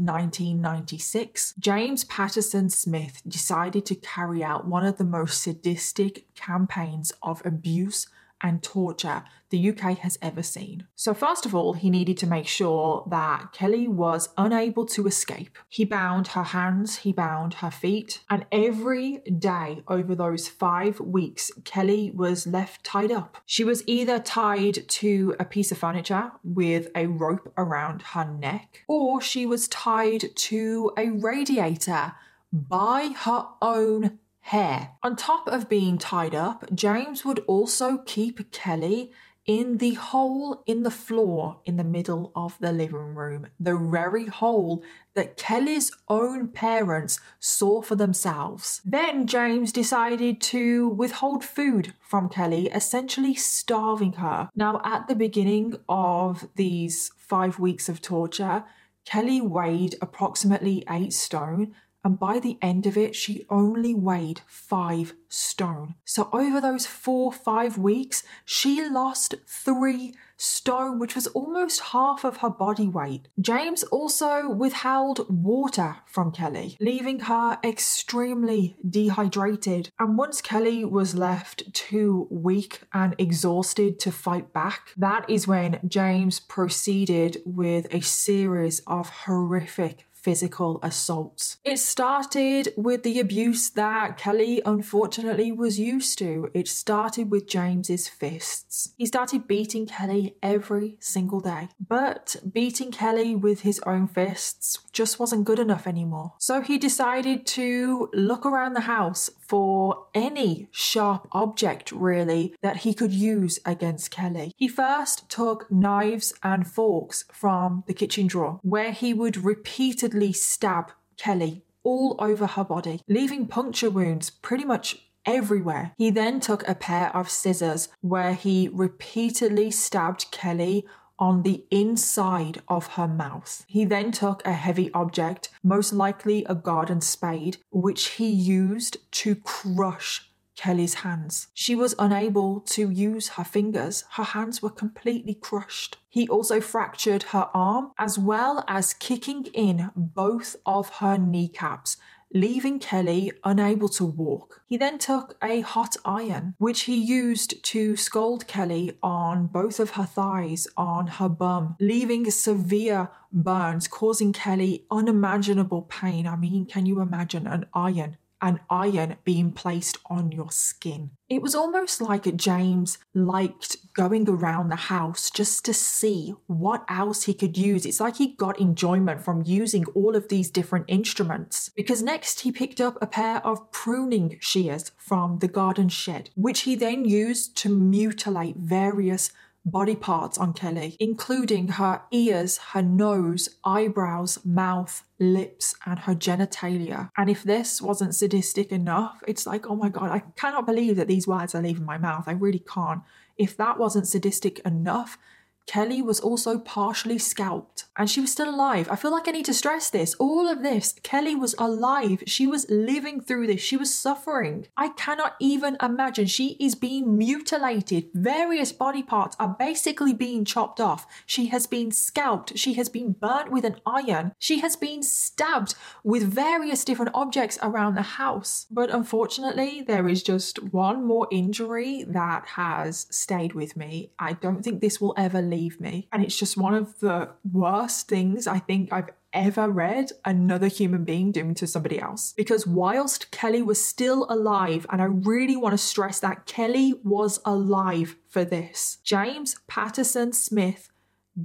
1996, 0.76 1.54
James 1.58 2.04
Patterson 2.04 2.68
Smith 2.68 3.22
decided 3.26 3.86
to 3.86 3.94
carry 3.94 4.44
out 4.44 4.66
one 4.66 4.84
of 4.84 4.98
the 4.98 5.04
most 5.04 5.42
sadistic 5.42 6.32
campaigns 6.34 7.12
of 7.22 7.40
abuse 7.46 8.08
and 8.42 8.62
torture 8.62 9.24
the 9.50 9.70
UK 9.70 9.98
has 9.98 10.18
ever 10.20 10.42
seen. 10.42 10.86
So, 10.96 11.14
first 11.14 11.46
of 11.46 11.54
all, 11.54 11.74
he 11.74 11.88
needed 11.90 12.16
to 12.18 12.26
make 12.26 12.46
sure 12.46 13.06
that 13.10 13.52
Kelly 13.52 13.86
was 13.86 14.28
unable 14.36 14.84
to 14.86 15.06
escape. 15.06 15.56
He 15.68 15.84
bound 15.84 16.28
her 16.28 16.42
hands, 16.42 16.96
he 16.98 17.12
bound 17.12 17.54
her 17.54 17.70
feet, 17.70 18.20
and 18.28 18.44
every 18.50 19.18
day 19.18 19.82
over 19.88 20.14
those 20.14 20.48
five 20.48 20.98
weeks, 21.00 21.50
Kelly 21.64 22.10
was 22.14 22.46
left 22.46 22.84
tied 22.84 23.12
up. 23.12 23.38
She 23.46 23.64
was 23.64 23.84
either 23.86 24.18
tied 24.18 24.88
to 24.88 25.36
a 25.38 25.44
piece 25.44 25.70
of 25.70 25.78
furniture 25.78 26.32
with 26.42 26.88
a 26.96 27.06
rope 27.06 27.52
around 27.56 28.02
her 28.02 28.24
neck, 28.24 28.84
or 28.88 29.20
she 29.20 29.46
was 29.46 29.68
tied 29.68 30.34
to 30.34 30.92
a 30.96 31.10
radiator 31.10 32.14
by 32.52 33.12
her 33.18 33.46
own 33.60 34.18
hair. 34.46 34.90
On 35.02 35.16
top 35.16 35.48
of 35.48 35.68
being 35.68 35.98
tied 35.98 36.34
up, 36.34 36.64
James 36.72 37.24
would 37.24 37.40
also 37.48 37.98
keep 37.98 38.52
Kelly 38.52 39.10
in 39.44 39.78
the 39.78 39.94
hole 39.94 40.62
in 40.66 40.82
the 40.84 40.90
floor 40.90 41.60
in 41.64 41.76
the 41.76 41.84
middle 41.84 42.32
of 42.34 42.56
the 42.60 42.72
living 42.72 43.14
room, 43.14 43.46
the 43.58 43.76
very 43.76 44.26
hole 44.26 44.84
that 45.14 45.36
Kelly's 45.36 45.90
own 46.08 46.48
parents 46.48 47.18
saw 47.40 47.82
for 47.82 47.96
themselves. 47.96 48.80
Then 48.84 49.26
James 49.26 49.72
decided 49.72 50.40
to 50.42 50.88
withhold 50.88 51.44
food 51.44 51.94
from 52.00 52.28
Kelly, 52.28 52.66
essentially 52.68 53.34
starving 53.34 54.14
her. 54.14 54.48
Now, 54.54 54.80
at 54.84 55.08
the 55.08 55.16
beginning 55.16 55.74
of 55.88 56.48
these 56.54 57.10
five 57.16 57.58
weeks 57.58 57.88
of 57.88 58.00
torture, 58.00 58.64
Kelly 59.04 59.40
weighed 59.40 59.94
approximately 60.02 60.84
eight 60.90 61.12
stone 61.12 61.74
and 62.06 62.20
by 62.20 62.38
the 62.38 62.56
end 62.62 62.86
of 62.86 62.96
it, 62.96 63.16
she 63.16 63.44
only 63.50 63.92
weighed 63.92 64.42
five 64.46 65.14
stone. 65.28 65.96
So, 66.04 66.28
over 66.32 66.60
those 66.60 66.86
four, 66.86 67.32
five 67.32 67.78
weeks, 67.78 68.22
she 68.44 68.88
lost 68.88 69.34
three 69.44 70.14
stone, 70.36 71.00
which 71.00 71.16
was 71.16 71.26
almost 71.28 71.80
half 71.80 72.22
of 72.22 72.36
her 72.36 72.48
body 72.48 72.86
weight. 72.86 73.26
James 73.40 73.82
also 73.84 74.48
withheld 74.48 75.26
water 75.28 75.96
from 76.06 76.30
Kelly, 76.30 76.76
leaving 76.78 77.18
her 77.20 77.58
extremely 77.64 78.76
dehydrated. 78.88 79.90
And 79.98 80.16
once 80.16 80.40
Kelly 80.40 80.84
was 80.84 81.16
left 81.16 81.74
too 81.74 82.28
weak 82.30 82.82
and 82.92 83.16
exhausted 83.18 83.98
to 83.98 84.12
fight 84.12 84.52
back, 84.52 84.92
that 84.96 85.28
is 85.28 85.48
when 85.48 85.80
James 85.88 86.38
proceeded 86.38 87.42
with 87.44 87.92
a 87.92 88.00
series 88.00 88.78
of 88.86 89.08
horrific 89.08 90.06
physical 90.26 90.80
assaults. 90.82 91.58
It 91.62 91.78
started 91.78 92.74
with 92.76 93.04
the 93.04 93.20
abuse 93.20 93.70
that 93.70 94.18
Kelly 94.18 94.60
unfortunately 94.66 95.52
was 95.52 95.78
used 95.78 96.18
to. 96.18 96.50
It 96.52 96.66
started 96.66 97.30
with 97.30 97.46
James's 97.46 98.08
fists. 98.08 98.92
He 98.98 99.06
started 99.06 99.46
beating 99.46 99.86
Kelly 99.86 100.34
every 100.42 100.96
single 100.98 101.38
day. 101.38 101.68
But 101.78 102.34
beating 102.52 102.90
Kelly 102.90 103.36
with 103.36 103.60
his 103.60 103.78
own 103.86 104.08
fists 104.08 104.80
just 104.92 105.20
wasn't 105.20 105.44
good 105.44 105.60
enough 105.60 105.86
anymore. 105.86 106.32
So 106.38 106.60
he 106.60 106.76
decided 106.76 107.46
to 107.58 108.10
look 108.12 108.44
around 108.44 108.72
the 108.72 108.88
house 108.96 109.30
for 109.48 110.06
any 110.14 110.68
sharp 110.70 111.28
object, 111.32 111.92
really, 111.92 112.54
that 112.62 112.78
he 112.78 112.94
could 112.94 113.12
use 113.12 113.58
against 113.64 114.10
Kelly. 114.10 114.52
He 114.56 114.68
first 114.68 115.28
took 115.28 115.70
knives 115.70 116.34
and 116.42 116.66
forks 116.66 117.24
from 117.32 117.84
the 117.86 117.94
kitchen 117.94 118.26
drawer, 118.26 118.60
where 118.62 118.92
he 118.92 119.14
would 119.14 119.36
repeatedly 119.36 120.32
stab 120.32 120.92
Kelly 121.16 121.62
all 121.82 122.16
over 122.18 122.46
her 122.46 122.64
body, 122.64 123.00
leaving 123.08 123.46
puncture 123.46 123.90
wounds 123.90 124.30
pretty 124.30 124.64
much 124.64 125.02
everywhere. 125.24 125.92
He 125.98 126.10
then 126.10 126.40
took 126.40 126.66
a 126.66 126.74
pair 126.74 127.14
of 127.14 127.30
scissors 127.30 127.88
where 128.00 128.34
he 128.34 128.68
repeatedly 128.72 129.70
stabbed 129.70 130.30
Kelly 130.30 130.86
on 131.18 131.42
the 131.42 131.64
inside 131.70 132.62
of 132.68 132.88
her 132.88 133.08
mouth. 133.08 133.64
He 133.68 133.84
then 133.84 134.12
took 134.12 134.44
a 134.46 134.52
heavy 134.52 134.92
object, 134.92 135.48
most 135.62 135.92
likely 135.92 136.44
a 136.44 136.54
garden 136.54 137.00
spade, 137.00 137.58
which 137.70 138.08
he 138.08 138.28
used 138.28 138.98
to 139.12 139.36
crush 139.36 140.30
Kelly's 140.56 140.94
hands. 140.94 141.48
She 141.54 141.74
was 141.74 141.94
unable 141.98 142.60
to 142.60 142.90
use 142.90 143.28
her 143.30 143.44
fingers. 143.44 144.04
Her 144.12 144.24
hands 144.24 144.62
were 144.62 144.70
completely 144.70 145.34
crushed. 145.34 145.98
He 146.08 146.26
also 146.28 146.60
fractured 146.62 147.24
her 147.24 147.50
arm 147.52 147.92
as 147.98 148.18
well 148.18 148.64
as 148.66 148.94
kicking 148.94 149.44
in 149.52 149.90
both 149.94 150.56
of 150.64 150.88
her 151.00 151.18
kneecaps 151.18 151.98
leaving 152.32 152.78
Kelly 152.78 153.32
unable 153.44 153.88
to 153.90 154.04
walk. 154.04 154.62
He 154.66 154.76
then 154.76 154.98
took 154.98 155.36
a 155.42 155.60
hot 155.60 155.96
iron, 156.04 156.54
which 156.58 156.82
he 156.82 156.96
used 156.96 157.62
to 157.64 157.96
scald 157.96 158.46
Kelly 158.46 158.98
on 159.02 159.46
both 159.46 159.80
of 159.80 159.90
her 159.90 160.04
thighs, 160.04 160.66
on 160.76 161.06
her 161.06 161.28
bum, 161.28 161.76
leaving 161.80 162.30
severe 162.30 163.10
burns, 163.32 163.88
causing 163.88 164.32
Kelly 164.32 164.84
unimaginable 164.90 165.82
pain. 165.82 166.26
I 166.26 166.36
mean, 166.36 166.66
can 166.66 166.86
you 166.86 167.00
imagine 167.00 167.46
an 167.46 167.66
iron 167.74 168.16
an 168.42 168.60
iron 168.68 169.16
being 169.24 169.52
placed 169.52 169.98
on 170.10 170.32
your 170.32 170.50
skin. 170.50 171.10
It 171.28 171.42
was 171.42 171.54
almost 171.54 172.00
like 172.00 172.36
James 172.36 172.98
liked 173.14 173.76
going 173.94 174.28
around 174.28 174.68
the 174.68 174.76
house 174.76 175.30
just 175.30 175.64
to 175.64 175.74
see 175.74 176.34
what 176.46 176.84
else 176.88 177.24
he 177.24 177.34
could 177.34 177.56
use. 177.56 177.84
It's 177.84 178.00
like 178.00 178.16
he 178.16 178.28
got 178.34 178.60
enjoyment 178.60 179.22
from 179.22 179.42
using 179.44 179.84
all 179.94 180.14
of 180.14 180.28
these 180.28 180.50
different 180.50 180.84
instruments. 180.88 181.70
Because 181.74 182.02
next 182.02 182.40
he 182.40 182.52
picked 182.52 182.80
up 182.80 182.96
a 183.00 183.06
pair 183.06 183.44
of 183.44 183.72
pruning 183.72 184.36
shears 184.40 184.92
from 184.96 185.38
the 185.38 185.48
garden 185.48 185.88
shed, 185.88 186.30
which 186.36 186.60
he 186.60 186.76
then 186.76 187.04
used 187.04 187.56
to 187.58 187.68
mutilate 187.68 188.56
various 188.56 189.30
body 189.66 189.96
parts 189.96 190.38
on 190.38 190.52
Kelly, 190.52 190.96
including 191.00 191.68
her 191.68 192.02
ears, 192.12 192.58
her 192.72 192.82
nose, 192.82 193.48
eyebrows, 193.64 194.38
mouth, 194.44 195.02
lips, 195.18 195.74
and 195.84 195.98
her 195.98 196.14
genitalia. 196.14 197.10
And 197.16 197.28
if 197.28 197.42
this 197.42 197.82
wasn't 197.82 198.14
sadistic 198.14 198.70
enough, 198.70 199.22
it's 199.26 199.46
like, 199.46 199.66
oh 199.66 199.76
my 199.76 199.88
God, 199.88 200.10
I 200.10 200.20
cannot 200.36 200.66
believe 200.66 200.96
that 200.96 201.08
these 201.08 201.26
words 201.26 201.54
are 201.54 201.62
leaving 201.62 201.84
my 201.84 201.98
mouth. 201.98 202.24
I 202.26 202.32
really 202.32 202.60
can't. 202.60 203.02
If 203.36 203.56
that 203.56 203.78
wasn't 203.78 204.08
sadistic 204.08 204.60
enough, 204.60 205.18
Kelly 205.66 206.00
was 206.00 206.20
also 206.20 206.58
partially 206.58 207.18
scalped 207.18 207.84
and 207.96 208.08
she 208.08 208.20
was 208.20 208.30
still 208.30 208.48
alive. 208.48 208.88
I 208.90 208.96
feel 208.96 209.10
like 209.10 209.26
I 209.26 209.32
need 209.32 209.46
to 209.46 209.54
stress 209.54 209.90
this. 209.90 210.14
All 210.14 210.48
of 210.48 210.62
this, 210.62 210.94
Kelly 211.02 211.34
was 211.34 211.54
alive. 211.58 212.22
She 212.26 212.46
was 212.46 212.70
living 212.70 213.20
through 213.20 213.48
this. 213.48 213.60
She 213.60 213.76
was 213.76 213.94
suffering. 213.94 214.66
I 214.76 214.90
cannot 214.90 215.34
even 215.40 215.76
imagine. 215.82 216.26
She 216.26 216.56
is 216.60 216.74
being 216.74 217.18
mutilated. 217.18 218.10
Various 218.14 218.70
body 218.70 219.02
parts 219.02 219.36
are 219.40 219.56
basically 219.58 220.14
being 220.14 220.44
chopped 220.44 220.80
off. 220.80 221.06
She 221.26 221.46
has 221.46 221.66
been 221.66 221.90
scalped. 221.90 222.56
She 222.56 222.74
has 222.74 222.88
been 222.88 223.12
burnt 223.12 223.50
with 223.50 223.64
an 223.64 223.80
iron. 223.84 224.32
She 224.38 224.60
has 224.60 224.76
been 224.76 225.02
stabbed 225.02 225.74
with 226.04 226.22
various 226.22 226.84
different 226.84 227.12
objects 227.14 227.58
around 227.60 227.96
the 227.96 228.02
house. 228.02 228.66
But 228.70 228.90
unfortunately, 228.90 229.82
there 229.86 230.08
is 230.08 230.22
just 230.22 230.62
one 230.72 231.04
more 231.04 231.26
injury 231.32 232.04
that 232.06 232.46
has 232.46 233.06
stayed 233.10 233.54
with 233.54 233.76
me. 233.76 234.12
I 234.18 234.34
don't 234.34 234.62
think 234.62 234.80
this 234.80 235.00
will 235.00 235.14
ever 235.16 235.42
leave 235.42 235.55
leave 235.56 235.80
me. 235.80 236.08
And 236.12 236.22
it's 236.22 236.38
just 236.38 236.56
one 236.56 236.74
of 236.74 237.00
the 237.00 237.30
worst 237.50 238.08
things 238.08 238.46
I 238.46 238.58
think 238.58 238.92
I've 238.92 239.10
ever 239.32 239.68
read 239.68 240.12
another 240.24 240.68
human 240.68 241.04
being 241.04 241.32
doing 241.32 241.54
to 241.54 241.66
somebody 241.66 242.00
else. 242.00 242.34
Because 242.36 242.66
whilst 242.66 243.30
Kelly 243.30 243.62
was 243.62 243.84
still 243.84 244.26
alive, 244.28 244.86
and 244.90 245.00
I 245.02 245.06
really 245.06 245.56
want 245.56 245.72
to 245.72 245.78
stress 245.78 246.20
that 246.20 246.46
Kelly 246.46 246.94
was 247.04 247.40
alive 247.44 248.16
for 248.28 248.44
this, 248.44 248.98
James 249.04 249.56
Patterson 249.66 250.32
Smith 250.32 250.90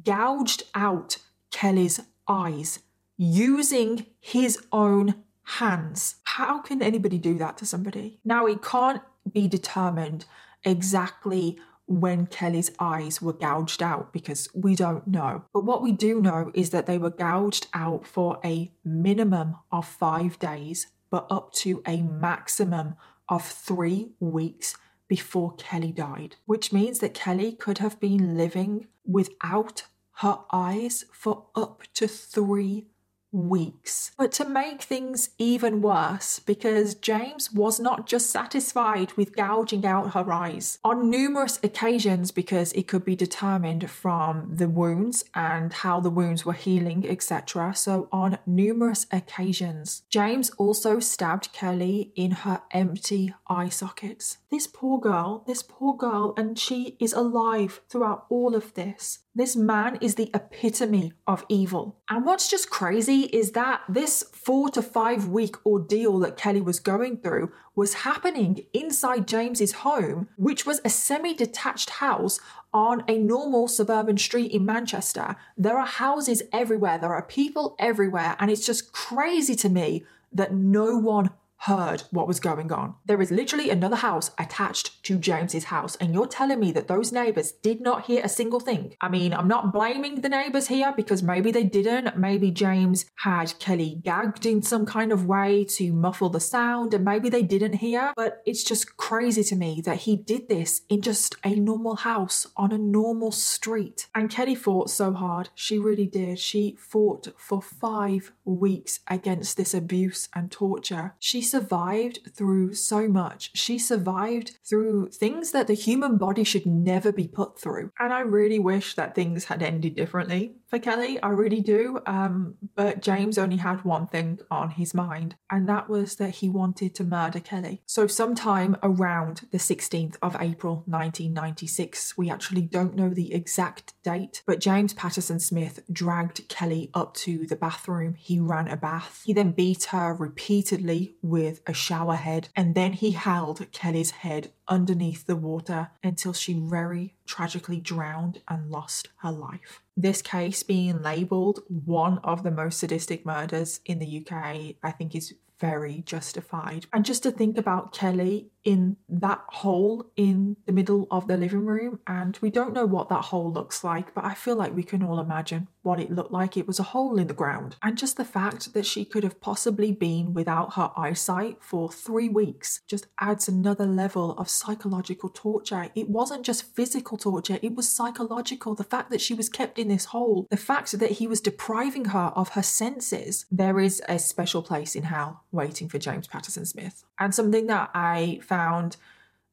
gouged 0.03 0.64
out 0.74 1.18
Kelly's 1.51 1.99
eyes 2.28 2.80
using 3.18 4.05
his 4.20 4.57
own 4.72 5.16
hands. 5.43 6.16
How 6.24 6.59
can 6.59 6.82
anybody 6.82 7.18
do 7.18 7.38
that 7.39 7.57
to 7.57 7.66
somebody? 7.66 8.20
Now, 8.24 8.45
it 8.45 8.62
can't 8.62 9.01
be 9.32 9.47
determined 9.47 10.26
exactly 10.64 11.57
when 11.88 12.26
Kelly's 12.28 12.72
eyes 12.80 13.22
were 13.22 13.34
gouged 13.34 13.84
out 13.84 14.14
because 14.14 14.48
we 14.54 14.76
don't 14.76 15.08
know. 15.08 15.44
But 15.54 15.66
what 15.66 15.82
we 15.82 15.92
do 15.92 16.22
know 16.22 16.52
is 16.54 16.70
that 16.70 16.86
they 16.86 16.98
were 16.98 17.10
gouged 17.10 17.68
out 17.74 18.06
for 18.06 18.40
a 18.44 18.72
minimum 18.84 19.58
of 19.72 19.88
five 19.88 20.40
days, 20.40 20.88
but 21.10 21.28
up 21.30 21.54
to 21.54 21.82
a 21.86 22.02
maximum 22.02 22.96
of 23.28 23.46
three 23.46 24.12
weeks 24.20 24.76
before 25.08 25.54
Kelly 25.56 25.92
died, 25.92 26.38
which 26.46 26.72
means 26.72 27.00
that 27.00 27.14
Kelly 27.14 27.52
could 27.52 27.80
have 27.80 28.00
been 28.00 28.38
living 28.38 28.88
without 29.06 29.84
her 30.22 30.40
eyes 30.52 31.06
for 31.12 31.48
up 31.56 31.84
to 31.96 32.08
three 32.08 32.86
weeks. 33.32 34.12
But 34.18 34.32
to 34.34 34.46
make 34.48 34.82
things 34.82 35.30
even 35.38 35.82
worse, 35.82 36.40
because 36.40 36.96
James 36.96 37.52
was 37.52 37.80
not 37.80 38.08
just 38.08 38.30
satisfied 38.30 39.14
with 39.14 39.36
gouging 39.36 39.86
out 39.86 40.14
her 40.14 40.32
eyes. 40.32 40.80
On 40.84 41.10
numerous 41.10 41.60
occasions, 41.64 42.32
because 42.32 42.72
it 42.74 42.88
could 42.88 43.06
be 43.06 43.16
determined 43.16 43.90
from 43.90 44.56
the 44.56 44.70
wounds 44.70 45.24
and 45.34 45.72
how 45.74 46.00
the 46.00 46.10
wounds 46.10 46.46
were 46.46 46.54
healing, 46.54 47.06
etc. 47.08 47.74
So, 47.76 48.08
on 48.12 48.38
numerous 48.46 49.08
occasions, 49.12 50.04
James 50.10 50.50
also 50.52 51.00
stabbed 51.00 51.54
Kelly 51.54 52.12
in 52.16 52.32
her 52.32 52.62
empty 52.72 53.34
eye 53.48 53.70
sockets. 53.70 54.38
This 54.50 54.68
poor 54.68 55.00
girl, 55.00 55.44
this 55.48 55.64
poor 55.64 55.96
girl, 55.96 56.34
and 56.38 56.58
she 56.58 56.98
is 57.00 57.14
alive 57.14 57.82
throughout 57.90 58.26
all 58.30 58.56
of 58.56 58.74
this. 58.74 59.20
This 59.34 59.56
man 59.56 59.98
is 60.02 60.16
the 60.16 60.30
epitome 60.34 61.14
of 61.26 61.46
evil. 61.48 62.02
And 62.10 62.26
what's 62.26 62.50
just 62.50 62.70
crazy 62.70 63.22
is 63.22 63.54
that 63.54 63.82
this 63.88 64.26
four 64.34 64.70
to 64.72 64.82
five 64.82 65.30
week 65.30 65.56
ordeal 65.66 66.20
that 66.20 66.36
Kelly 66.36 66.60
was 66.60 66.82
going 66.82 67.18
through 67.18 67.50
was 67.74 67.94
happening 67.94 68.66
inside 68.74 69.30
James's 69.30 69.72
home, 69.72 70.28
which 70.36 70.66
was 70.66 70.82
a 70.84 70.90
semi 70.90 71.34
detached 71.34 71.92
house 71.92 72.42
on 72.74 73.06
a 73.08 73.18
normal 73.18 73.70
suburban 73.70 74.18
street 74.18 74.52
in 74.52 74.66
Manchester. 74.66 75.38
There 75.58 75.80
are 75.80 75.88
houses 75.88 76.44
everywhere, 76.52 76.98
there 76.98 77.14
are 77.14 77.24
people 77.24 77.78
everywhere, 77.80 78.36
and 78.38 78.52
it's 78.52 78.66
just 78.66 78.92
crazy 78.92 79.56
to 79.56 79.70
me 79.70 80.04
that 80.34 80.54
no 80.54 80.98
one 80.98 81.30
heard 81.62 82.01
what 82.09 82.28
was 82.28 82.39
going 82.39 82.72
on. 82.72 82.95
There 83.05 83.22
is 83.22 83.30
literally 83.30 83.70
another 83.70 83.97
house 83.97 84.32
attached 84.39 85.03
to 85.03 85.18
James's 85.18 85.66
house, 85.66 85.95
and 85.97 86.14
you're 86.14 86.28
telling 86.28 86.59
me 86.59 86.72
that 86.72 86.88
those 86.88 87.12
neighbors 87.12 87.51
did 87.51 87.82
not 87.82 88.05
hear 88.05 88.22
a 88.24 88.30
single 88.30 88.59
thing. 88.59 88.95
I 88.99 89.09
mean, 89.09 89.34
I'm 89.34 89.47
not 89.47 89.72
blaming 89.72 90.22
the 90.22 90.30
neighbors 90.30 90.68
here 90.68 90.91
because 90.95 91.22
maybe 91.22 91.51
they 91.51 91.64
didn't. 91.64 92.18
Maybe 92.18 92.49
James 92.49 93.05
had 93.18 93.53
Kelly 93.59 94.01
gagged 94.03 94.45
in 94.45 94.64
some 94.64 94.86
kind 94.86 95.12
of 95.12 95.28
way 95.28 95.64
to 95.78 95.93
muffle 95.93 96.30
the 96.30 96.39
sound, 96.39 96.93
and 96.93 97.05
maybe 97.05 97.30
they 97.30 97.43
didn't 97.43 97.74
hear. 97.74 98.14
But 98.16 98.41
it's 98.45 98.64
just 98.64 98.97
crazy 98.97 99.43
to 99.43 99.55
me 99.55 99.82
that 99.86 99.97
he 99.97 100.16
did 100.16 100.49
this 100.49 100.82
in 100.89 101.01
just 101.01 101.36
a 101.43 101.55
normal 101.55 101.97
house 101.97 102.47
on 102.57 102.72
a 102.72 102.78
normal 102.78 103.32
street. 103.32 104.07
And 104.16 104.32
Kelly 104.32 104.55
fought 104.55 104.89
so 104.89 105.14
hard. 105.14 105.49
She 105.53 105.78
really 105.78 106.07
did. 106.07 106.39
She 106.39 106.76
fought 106.80 107.28
for 107.38 107.62
five 107.62 108.32
weeks 108.52 108.99
against 109.08 109.58
this 109.58 109.74
abuse 109.74 110.30
and 110.36 110.52
torture. 110.52 111.16
She 111.20 111.41
survived 111.41 112.20
through 112.36 112.74
so 112.74 113.08
much. 113.08 113.52
She 113.56 113.78
survived 113.78 114.58
through 114.68 115.10
things 115.10 115.52
that 115.52 115.68
the 115.68 115.74
human 115.74 116.18
body 116.18 116.43
should 116.43 116.66
never 116.66 117.12
be 117.12 117.28
put 117.28 117.60
through. 117.60 117.91
And 117.99 118.14
I 118.14 118.22
really 118.22 118.60
wish 118.60 118.95
that 118.95 119.16
things 119.16 119.45
had 119.45 119.64
ended 119.64 119.95
differently 119.95 120.56
for 120.72 120.80
Kelly. 120.80 121.22
I 121.22 121.30
really 121.30 121.62
do. 121.62 121.99
Um, 122.08 122.56
but 122.76 123.02
James 123.02 123.38
only 123.38 123.58
had 123.58 123.84
one 123.84 124.08
thing 124.08 124.39
on 124.49 124.72
his 124.72 124.93
mind, 124.93 125.36
and 125.52 125.68
that 125.70 125.89
was 125.89 126.16
that 126.16 126.36
he 126.36 126.49
wanted 126.49 126.95
to 126.95 127.04
murder 127.04 127.39
Kelly. 127.39 127.84
So, 127.86 128.08
sometime 128.08 128.78
around 128.82 129.47
the 129.52 129.58
16th 129.58 130.16
of 130.22 130.36
April 130.39 130.84
1996, 130.88 132.18
we 132.18 132.30
actually 132.30 132.62
don't 132.62 132.95
know 132.95 133.10
the 133.10 133.34
exact 133.34 133.93
date, 134.04 134.41
but 134.47 134.60
James 134.60 134.93
Patterson 134.93 135.39
Smith 135.39 135.82
dragged 135.91 136.47
Kelly 136.47 136.89
up 136.93 137.14
to 137.16 137.45
the 137.45 137.56
bathroom. 137.56 138.16
He 138.16 138.39
ran 138.48 138.68
a 138.68 138.78
bath. 138.78 139.22
He 139.26 139.34
then 139.34 139.52
beat 139.52 139.86
her 139.86 140.14
repeatedly 140.14 141.16
with 141.22 141.62
a 141.68 141.74
shower 141.74 142.16
head, 142.16 142.50
and 142.56 142.76
then 142.76 142.94
he 142.94 143.12
held 143.12 143.72
Kelly's 143.72 144.12
head 144.12 144.52
underneath 144.68 145.26
the 145.26 145.36
water 145.36 145.89
until 146.04 146.34
she 146.34 146.54
very 146.54 147.16
tragically 147.26 147.80
drowned 147.80 148.42
and 148.48 148.70
lost 148.70 149.10
her 149.18 149.32
life. 149.32 149.82
This 149.96 150.22
case 150.22 150.64
being 150.64 151.02
labelled 151.02 151.62
one 151.68 152.20
of 152.20 152.44
the 152.44 152.52
most 152.52 152.80
sadistic 152.80 153.26
murders 153.26 153.80
in 153.86 154.00
the 154.00 154.26
UK, 154.26 154.76
I 154.84 154.92
think 154.92 155.16
is 155.16 155.34
very 155.62 156.02
justified. 156.06 156.88
And 156.92 157.06
just 157.06 157.24
to 157.24 157.32
think 157.32 157.58
about 157.58 157.94
Kelly 157.94 158.48
in 158.64 158.97
that 159.09 159.41
hole 159.47 160.05
in 160.16 160.57
the 160.66 160.72
middle 160.72 161.07
of 161.09 161.28
the 161.28 161.38
living 161.38 161.66
room, 161.66 161.99
and 162.07 162.38
we 162.41 162.49
don't 162.49 162.74
know 162.74 162.86
what 162.86 163.09
that 163.09 163.26
hole 163.26 163.51
looks 163.51 163.84
like, 163.84 164.14
but 164.14 164.24
I 164.24 164.34
feel 164.34 164.55
like 164.55 164.76
we 164.76 164.84
can 164.84 165.03
all 165.03 165.20
imagine 165.20 165.68
what 165.84 165.99
it 165.99 166.12
looked 166.12 166.32
like. 166.32 166.55
It 166.55 166.68
was 166.68 166.80
a 166.80 166.84
hole 166.84 167.18
in 167.18 167.28
the 167.28 167.34
ground. 167.34 167.76
And 167.82 167.97
just 167.97 168.18
the 168.18 168.26
fact 168.26 168.74
that 168.74 168.86
she 168.86 169.03
could 169.03 169.24
have 169.24 169.41
possibly 169.41 169.91
been 169.91 170.34
without 170.34 170.76
her 170.76 170.91
eyesight 170.95 171.57
for 171.59 171.91
three 171.91 172.30
weeks 172.30 172.82
just 172.88 173.07
adds 173.20 173.47
another 173.47 173.86
level 173.86 174.38
of 174.38 174.49
psychological 174.49 175.30
torture. 175.30 175.89
It 175.95 176.09
wasn't 176.09 176.45
just 176.45 176.76
physical 176.76 177.18
torture, 177.18 177.59
it 177.62 177.76
was 177.76 177.89
psychological. 177.89 178.76
The 178.76 178.84
fact 178.84 179.09
that 179.12 179.22
she 179.22 179.34
was 179.34 179.49
kept 179.49 179.80
in 179.80 179.88
this 179.88 180.05
hole, 180.05 180.47
the 180.49 180.57
fact 180.57 180.97
that 180.99 181.12
he 181.12 181.28
was 181.28 181.41
depriving 181.41 182.05
her 182.05 182.32
of 182.36 182.49
her 182.49 182.64
senses. 182.64 183.45
There 183.51 183.80
is 183.80 184.01
a 184.07 184.20
special 184.20 184.62
place 184.62 184.95
in 184.95 185.03
hell 185.03 185.43
waiting 185.51 185.89
for 185.89 185.97
James 185.97 186.28
Patterson 186.28 186.66
Smith. 186.66 187.03
And 187.20 187.34
something 187.34 187.68
that 187.68 187.89
I 187.93 188.39
found 188.52 188.97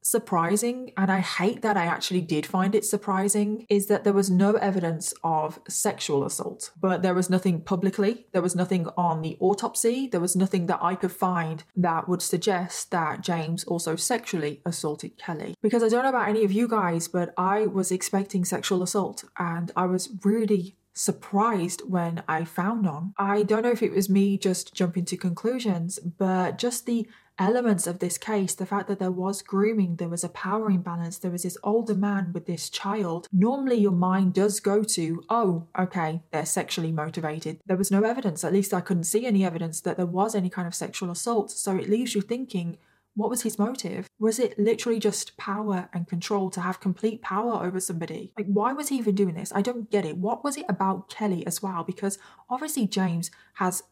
surprising, 0.01 0.92
and 0.96 1.11
I 1.11 1.20
hate 1.20 1.61
that 1.62 1.76
I 1.76 1.84
actually 1.84 2.22
did 2.22 2.46
find 2.46 2.74
it 2.74 2.84
surprising, 2.84 3.66
is 3.68 3.86
that 3.86 4.05
there 4.05 4.12
was 4.12 4.30
no 4.30 4.55
evidence 4.55 5.12
of 5.22 5.61
sexual 5.68 6.24
assault. 6.24 6.70
But 6.80 7.03
there 7.03 7.14
was 7.14 7.28
nothing 7.28 7.61
publicly, 7.61 8.26
there 8.32 8.42
was 8.42 8.57
nothing 8.57 8.88
on 8.96 9.22
the 9.22 9.36
autopsy, 9.40 10.09
there 10.09 10.20
was 10.20 10.36
nothing 10.36 10.66
that 10.66 10.80
I 10.82 10.94
could 10.94 11.12
find 11.12 11.62
that 11.76 12.09
would 12.09 12.22
suggest 12.22 12.90
that 12.90 13.20
James 13.20 13.64
also 13.64 13.96
sexually 13.96 14.62
assaulted 14.64 15.18
Kelly. 15.18 15.55
Because 15.62 15.82
I 15.82 15.88
don't 15.88 16.05
know 16.05 16.16
about 16.16 16.28
any 16.28 16.44
of 16.44 16.53
you 16.53 16.66
guys, 16.68 17.09
but 17.09 17.34
I 17.36 17.66
was 17.66 17.92
expecting 17.92 18.44
sexual 18.44 18.82
assault, 18.82 19.24
and 19.38 19.70
I 19.76 19.86
was 19.86 20.09
really 20.24 20.76
surprised 20.94 21.82
when 21.86 22.22
I 22.26 22.44
found 22.44 22.82
none. 22.82 23.14
I 23.16 23.44
don't 23.44 23.62
know 23.62 23.70
if 23.70 23.82
it 23.82 23.92
was 23.92 24.09
me 24.09 24.38
just 24.38 24.74
jumping 24.74 25.05
to 25.07 25.16
conclusions, 25.16 25.99
but 25.99 26.59
just 26.59 26.86
the 26.86 27.07
elements 27.39 27.86
of 27.86 27.99
this 27.99 28.18
case, 28.18 28.55
the 28.55 28.66
fact 28.66 28.89
that 28.89 28.99
there 28.99 29.11
was 29.11 29.43
grooming, 29.43 29.97
there 29.97 30.09
was 30.09 30.24
a 30.24 30.28
power 30.28 30.70
imbalance, 30.70 31.18
there 31.18 31.30
was 31.30 31.43
this 31.43 31.59
older 31.62 31.95
man 31.95 32.32
with 32.32 32.47
this 32.47 32.68
child, 32.68 33.28
normally 33.32 33.76
your 33.76 33.93
mind 33.93 34.34
does 34.34 34.61
go 34.61 34.82
to, 34.82 35.24
oh, 35.28 35.66
okay, 35.78 36.22
they're 36.30 36.47
sexually 36.47 36.93
motivated. 36.93 37.61
There 37.66 37.76
was 37.76 37.91
no 37.91 38.03
evidence, 38.03 38.45
at 38.45 38.53
least 38.53 38.74
I 38.74 38.80
couldn't 38.80 39.05
see 39.05 39.26
any 39.26 39.45
evidence 39.45 39.80
that 39.82 39.97
there 39.97 40.07
was 40.07 40.34
any 40.34 40.51
kind 40.51 40.66
of 40.66 40.74
sexual 40.74 41.11
assault. 41.11 41.51
So 41.51 41.76
it 41.76 41.89
leaves 41.89 42.14
you 42.14 42.20
thinking, 42.20 42.78
what 43.18 43.30
was 43.30 43.42
his 43.42 43.58
motive? 43.58 44.08
Was 44.20 44.38
it 44.38 44.56
literally 44.60 45.00
just 45.00 45.36
power 45.36 45.88
and 45.92 46.06
control 46.06 46.50
to 46.50 46.60
have 46.60 46.78
complete 46.78 47.20
power 47.20 47.64
over 47.64 47.80
somebody? 47.80 48.32
Like, 48.38 48.46
why 48.46 48.72
was 48.72 48.90
he 48.90 48.96
even 48.96 49.16
doing 49.16 49.34
this? 49.34 49.52
I 49.52 49.60
don't 49.60 49.90
get 49.90 50.04
it. 50.04 50.16
What 50.16 50.44
was 50.44 50.56
it 50.56 50.66
about 50.68 51.10
Kelly 51.10 51.44
as 51.44 51.60
well? 51.60 51.82
Because 51.82 52.16
obviously, 52.48 52.86
James 52.86 53.32
has 53.54 53.82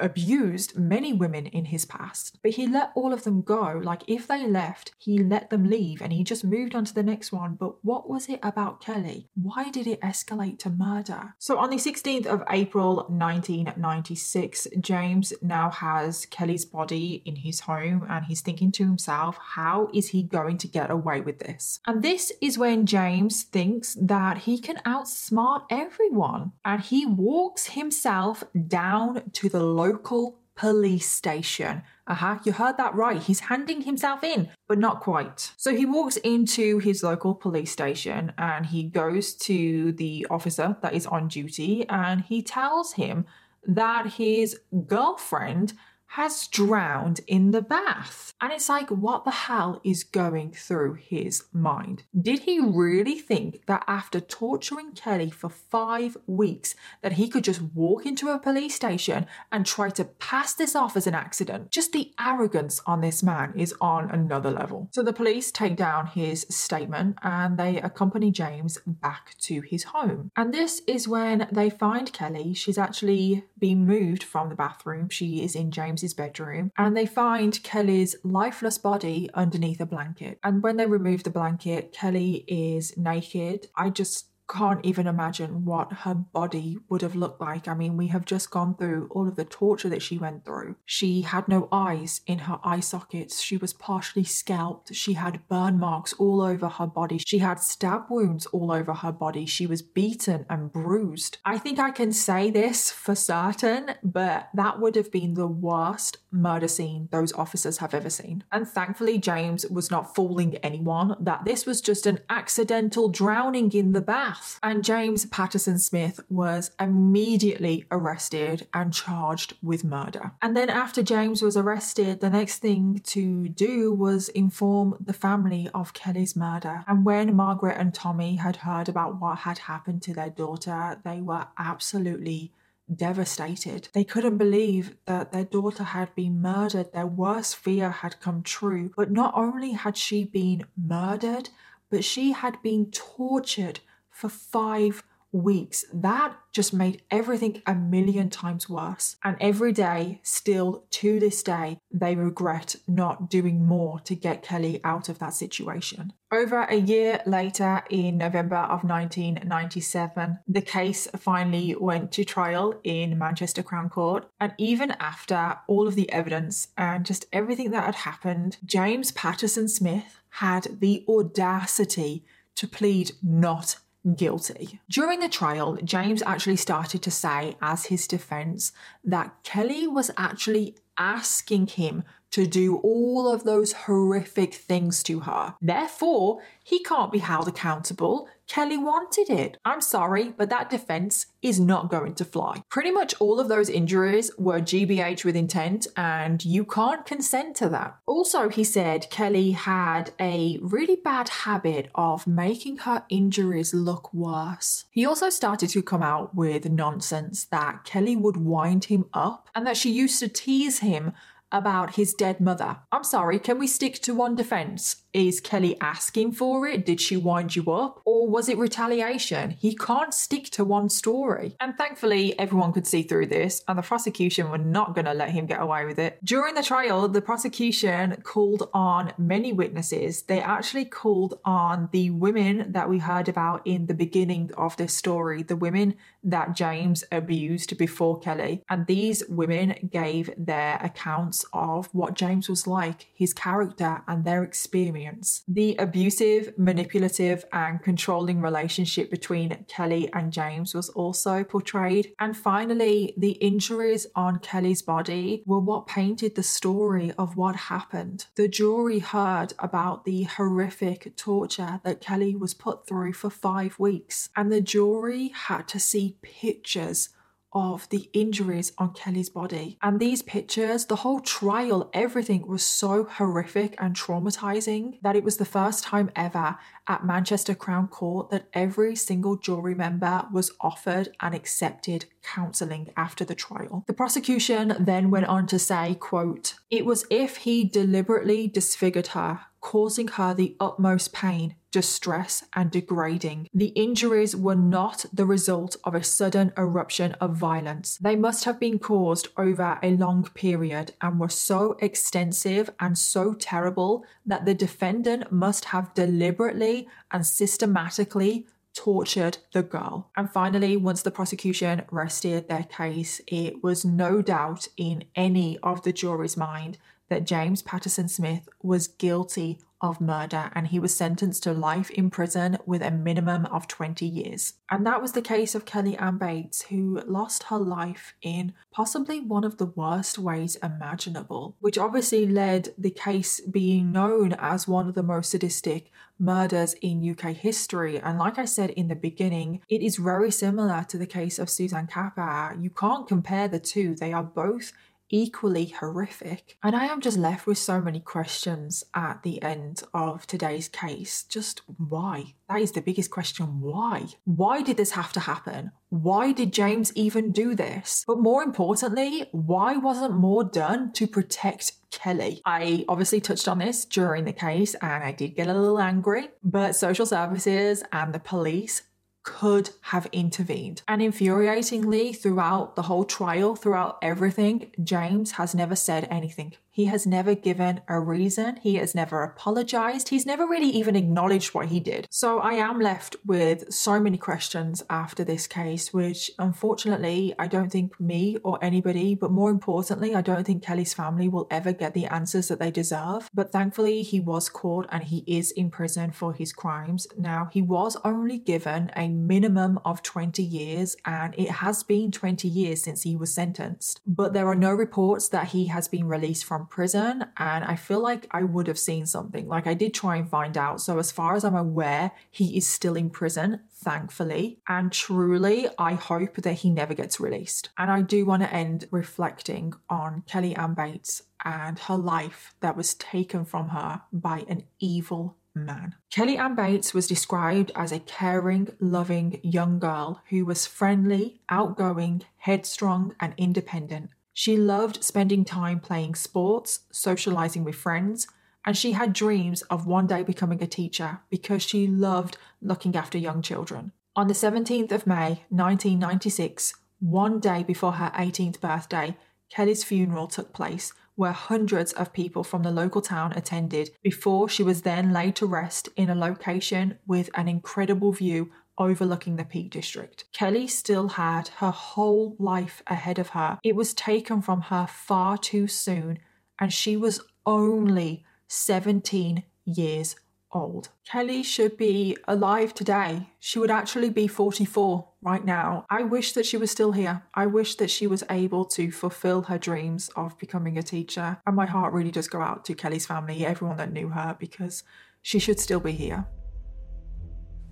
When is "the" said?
6.92-7.04, 11.70-11.76, 29.48-29.62, 39.92-40.26, 47.52-47.62, 49.24-49.30, 61.92-62.12, 65.02-65.14, 74.50-74.56, 81.22-81.30, 89.36-89.44, 105.34-105.46, 113.92-114.00, 122.20-122.30, 125.00-125.12, 160.46-160.60, 165.94-166.10, 170.80-171.04, 175.20-175.28, 223.78-223.82, 226.54-226.62, 227.08-227.20, 231.92-232.08, 233.88-233.94, 235.42-235.56, 245.48-245.76, 253.16-253.32, 256.34-256.42, 258.36-258.48, 260.04-260.24, 264.52-264.60, 267.90-268.08, 270.86-270.96, 275.36-275.44, 283.24-283.34, 283.86-283.92, 290.34-290.54, 293.54-293.68, 295.12-295.24, 304.44-304.52, 309.52-309.62, 311.02-311.10, 315.82-315.92, 325.12-325.20, 329.58-329.66, 332.78-332.90, 334.94-335.02, 338.88-338.94, 340.96-341.06, 343.48-343.60, 349.22-349.40, 352.72-352.80, 364.24-364.32, 368.14-368.18, 372.76-372.82, 391.92-392.06, 444.28-444.34, 452.62-452.70, 459.36-459.44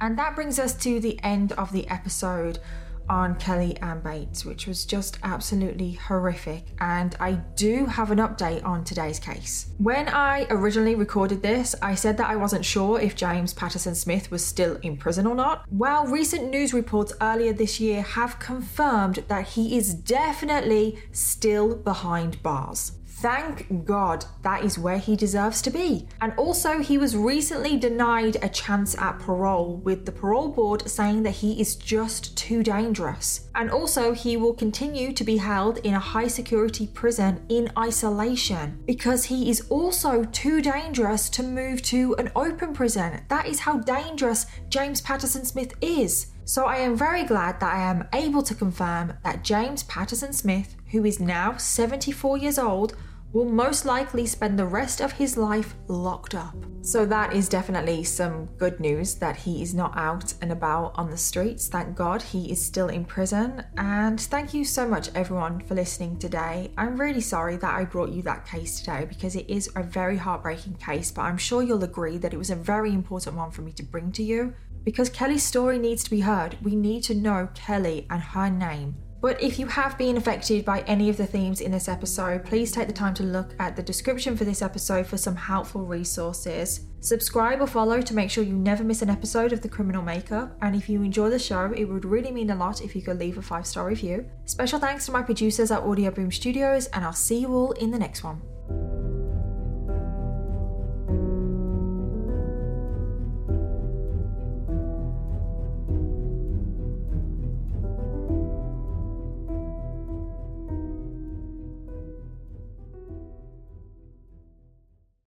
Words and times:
And 0.01 0.19
that 0.19 0.35
brings 0.35 0.59
us 0.59 0.75
to 0.83 1.01
the 1.01 1.19
end 1.23 1.53
of 1.53 1.73
the 1.73 1.89
episode 1.89 2.59
on 3.11 3.35
Kelly 3.35 3.77
Anne 3.83 4.01
Bates, 4.01 4.45
which 4.45 4.69
was 4.69 4.87
just 4.87 5.19
absolutely 5.25 5.93
horrific. 5.93 6.65
And 6.79 7.17
I 7.19 7.33
do 7.57 7.87
have 7.87 8.13
an 8.13 8.19
update 8.19 8.65
on 8.65 8.85
today's 8.85 9.19
case. 9.19 9.71
When 9.79 10.09
I 10.09 10.47
originally 10.49 10.95
recorded 10.95 11.43
this, 11.43 11.75
I 11.83 11.97
said 11.97 12.17
that 12.19 12.31
I 12.31 12.37
wasn't 12.37 12.65
sure 12.65 13.01
if 13.01 13.17
James 13.17 13.53
Patterson 13.53 13.97
Smith 13.97 14.31
was 14.31 14.47
still 14.47 14.77
in 14.77 14.97
prison 14.97 15.27
or 15.27 15.35
not. 15.35 15.65
Well, 15.71 16.07
recent 16.07 16.51
news 16.51 16.73
reports 16.73 17.13
earlier 17.21 17.53
this 17.53 17.81
year 17.81 18.03
have 18.03 18.39
confirmed 18.39 19.25
that 19.27 19.49
he 19.49 19.77
is 19.77 19.93
definitely 19.93 20.99
still 21.11 21.75
behind 21.75 22.41
bars. 22.45 22.93
Thank 23.21 23.85
God 23.85 24.25
that 24.41 24.65
is 24.65 24.79
where 24.79 24.97
he 24.97 25.15
deserves 25.15 25.61
to 25.63 25.71
be. 25.71 26.09
And 26.23 26.33
also, 26.39 26.79
he 26.79 26.97
was 26.97 27.15
recently 27.15 27.77
denied 27.77 28.39
a 28.41 28.49
chance 28.49 28.97
at 28.97 29.19
parole, 29.19 29.77
with 29.77 30.07
the 30.07 30.13
parole 30.13 30.49
board 30.49 30.89
saying 30.89 31.23
that 31.25 31.33
he 31.33 31.61
is 31.61 31.77
just 31.77 32.35
too 32.35 32.63
dangerous. 32.63 33.51
And 33.55 33.71
also, 33.71 34.15
he 34.15 34.39
will 34.39 34.55
continue 34.55 35.13
to 35.13 35.23
be 35.23 35.37
held 35.37 35.79
in 35.79 35.93
a 35.93 35.99
high 35.99 36.29
security 36.29 36.87
prison 36.87 37.45
in 37.51 37.71
isolation 37.79 38.83
because 38.87 39.27
he 39.27 39.51
is 39.51 39.67
also 39.69 40.25
too 40.25 40.63
dangerous 40.63 41.29
to 41.31 41.43
move 41.43 41.83
to 41.83 42.15
an 42.17 42.33
open 42.35 42.73
prison. 42.73 43.21
That 43.29 43.47
is 43.47 43.61
how 43.61 43.81
dangerous 43.81 44.47
James 44.71 45.03
Patterson 45.03 45.45
Smith 45.45 45.75
is. 45.83 46.29
So 46.47 46.65
I 46.65 46.79
am 46.79 46.97
very 46.97 47.25
glad 47.25 47.61
that 47.61 47.75
I 47.75 47.83
am 47.83 48.09
able 48.15 48.43
to 48.45 48.55
confirm 48.55 49.13
that 49.25 49.45
James 49.45 49.83
Patterson 49.83 50.33
Smith, 50.33 50.75
who 50.91 51.05
is 51.05 51.21
now 51.21 51.59
74 51.59 52.39
years 52.39 52.59
old, 52.59 52.97
will 53.33 53.45
most 53.45 53.85
likely 53.85 54.27
spend 54.27 54.59
the 54.59 54.67
rest 54.67 55.01
of 55.01 55.13
his 55.13 55.37
life 55.37 55.75
locked 55.89 56.35
up. 56.35 56.55
So, 56.83 57.05
that 57.07 57.35
is 57.35 57.49
definitely 57.49 58.05
some 58.05 58.47
good 58.57 58.81
news 58.81 59.15
that 59.17 59.37
he 59.37 59.63
is 59.63 59.75
not 59.75 59.97
out 59.97 60.33
and 60.41 60.51
about 60.51 60.93
on 60.95 61.11
the 61.11 61.17
streets. 61.17 61.69
Thank 61.69 61.95
God 61.95 62.23
he 62.23 62.51
is 62.51 62.65
still 62.65 62.89
in 62.89 63.05
prison. 63.05 63.65
And 63.77 64.19
thank 64.19 64.55
you 64.55 64.65
so 64.65 64.89
much, 64.89 65.11
everyone, 65.15 65.61
for 65.61 65.75
listening 65.75 66.19
today. 66.19 66.73
I'm 66.79 66.99
really 66.99 67.21
sorry 67.21 67.57
that 67.59 67.75
I 67.75 67.85
brought 67.85 68.11
you 68.11 68.23
that 68.23 68.47
case 68.47 68.81
today 68.81 69.05
because 69.07 69.37
it 69.37 69.49
is 69.49 69.71
a 69.77 69.83
very 69.83 70.17
heartbreaking 70.17 70.77
case, 70.77 71.11
but 71.11 71.23
I'm 71.23 71.39
sure 71.39 71.63
you'll 71.63 71.85
agree 71.85 72.17
that 72.19 72.33
it 72.33 72.39
was 72.39 72.51
a 72.51 72.57
very 72.57 72.93
important 72.93 73.37
one 73.37 73.51
for 73.51 73.63
me 73.63 73.73
to 73.73 73.83
bring 73.83 74.11
to 74.13 74.23
you 74.23 74.55
because 74.85 75.11
Kelly's 75.11 75.45
story 75.45 75.79
needs 75.79 76.03
to 76.05 76.11
be 76.11 76.21
heard. 76.21 76.57
We 76.63 76.75
need 76.75 77.03
to 77.05 77.15
know 77.15 77.49
Kelly 77.55 78.07
and 78.09 78.23
her 78.23 78.49
name. 78.49 78.97
But 79.21 79.43
if 79.43 79.59
you 79.59 79.67
have 79.67 79.99
been 79.99 80.17
affected 80.17 80.65
by 80.65 80.81
any 80.81 81.11
of 81.11 81.17
the 81.17 81.27
themes 81.27 81.61
in 81.61 81.71
this 81.71 81.89
episode, 81.89 82.45
please 82.45 82.73
take 82.73 82.87
the 82.87 82.95
time 82.95 83.15
to 83.15 83.23
look 83.23 83.55
at 83.59 83.77
the 83.77 83.83
description 83.83 84.37
for 84.37 84.45
this 84.45 84.63
episode 84.63 85.07
for 85.07 85.19
some 85.19 85.37
helpful 85.37 85.85
resources. 85.85 86.87
Subscribe 87.01 87.61
or 87.61 87.67
follow 87.67 88.01
to 88.01 88.15
make 88.15 88.31
sure 88.31 88.45
you 88.45 88.55
never 88.55 88.83
miss 88.83 89.03
an 89.03 89.11
episode 89.11 89.53
of 89.53 89.61
The 89.61 89.69
Criminal 89.69 90.03
Makeup. 90.03 90.57
And 90.63 90.75
if 90.75 90.89
you 90.89 91.03
enjoy 91.03 91.31
the 91.31 91.39
show, 91.39 91.73
it 91.77 91.85
would 91.85 92.05
really 92.05 92.31
mean 92.31 92.51
a 92.51 92.55
lot 92.55 92.83
if 92.83 92.97
you 92.97 93.03
could 93.03 93.19
leave 93.19 93.39
a 93.39 93.43
five 93.43 93.67
star 93.67 93.87
review. 93.87 94.27
Special 94.47 94.79
thanks 94.79 95.07
to 95.07 95.13
my 95.13 95.23
producers 95.23 95.71
at 95.71 95.83
Audioboom 95.83 96.33
Studios, 96.33 96.87
and 96.89 97.05
I'll 97.05 97.13
see 97.13 97.41
you 97.41 97.53
all 97.53 97.73
in 97.73 97.91
the 97.91 97.99
next 97.99 98.25
one. 98.25 98.41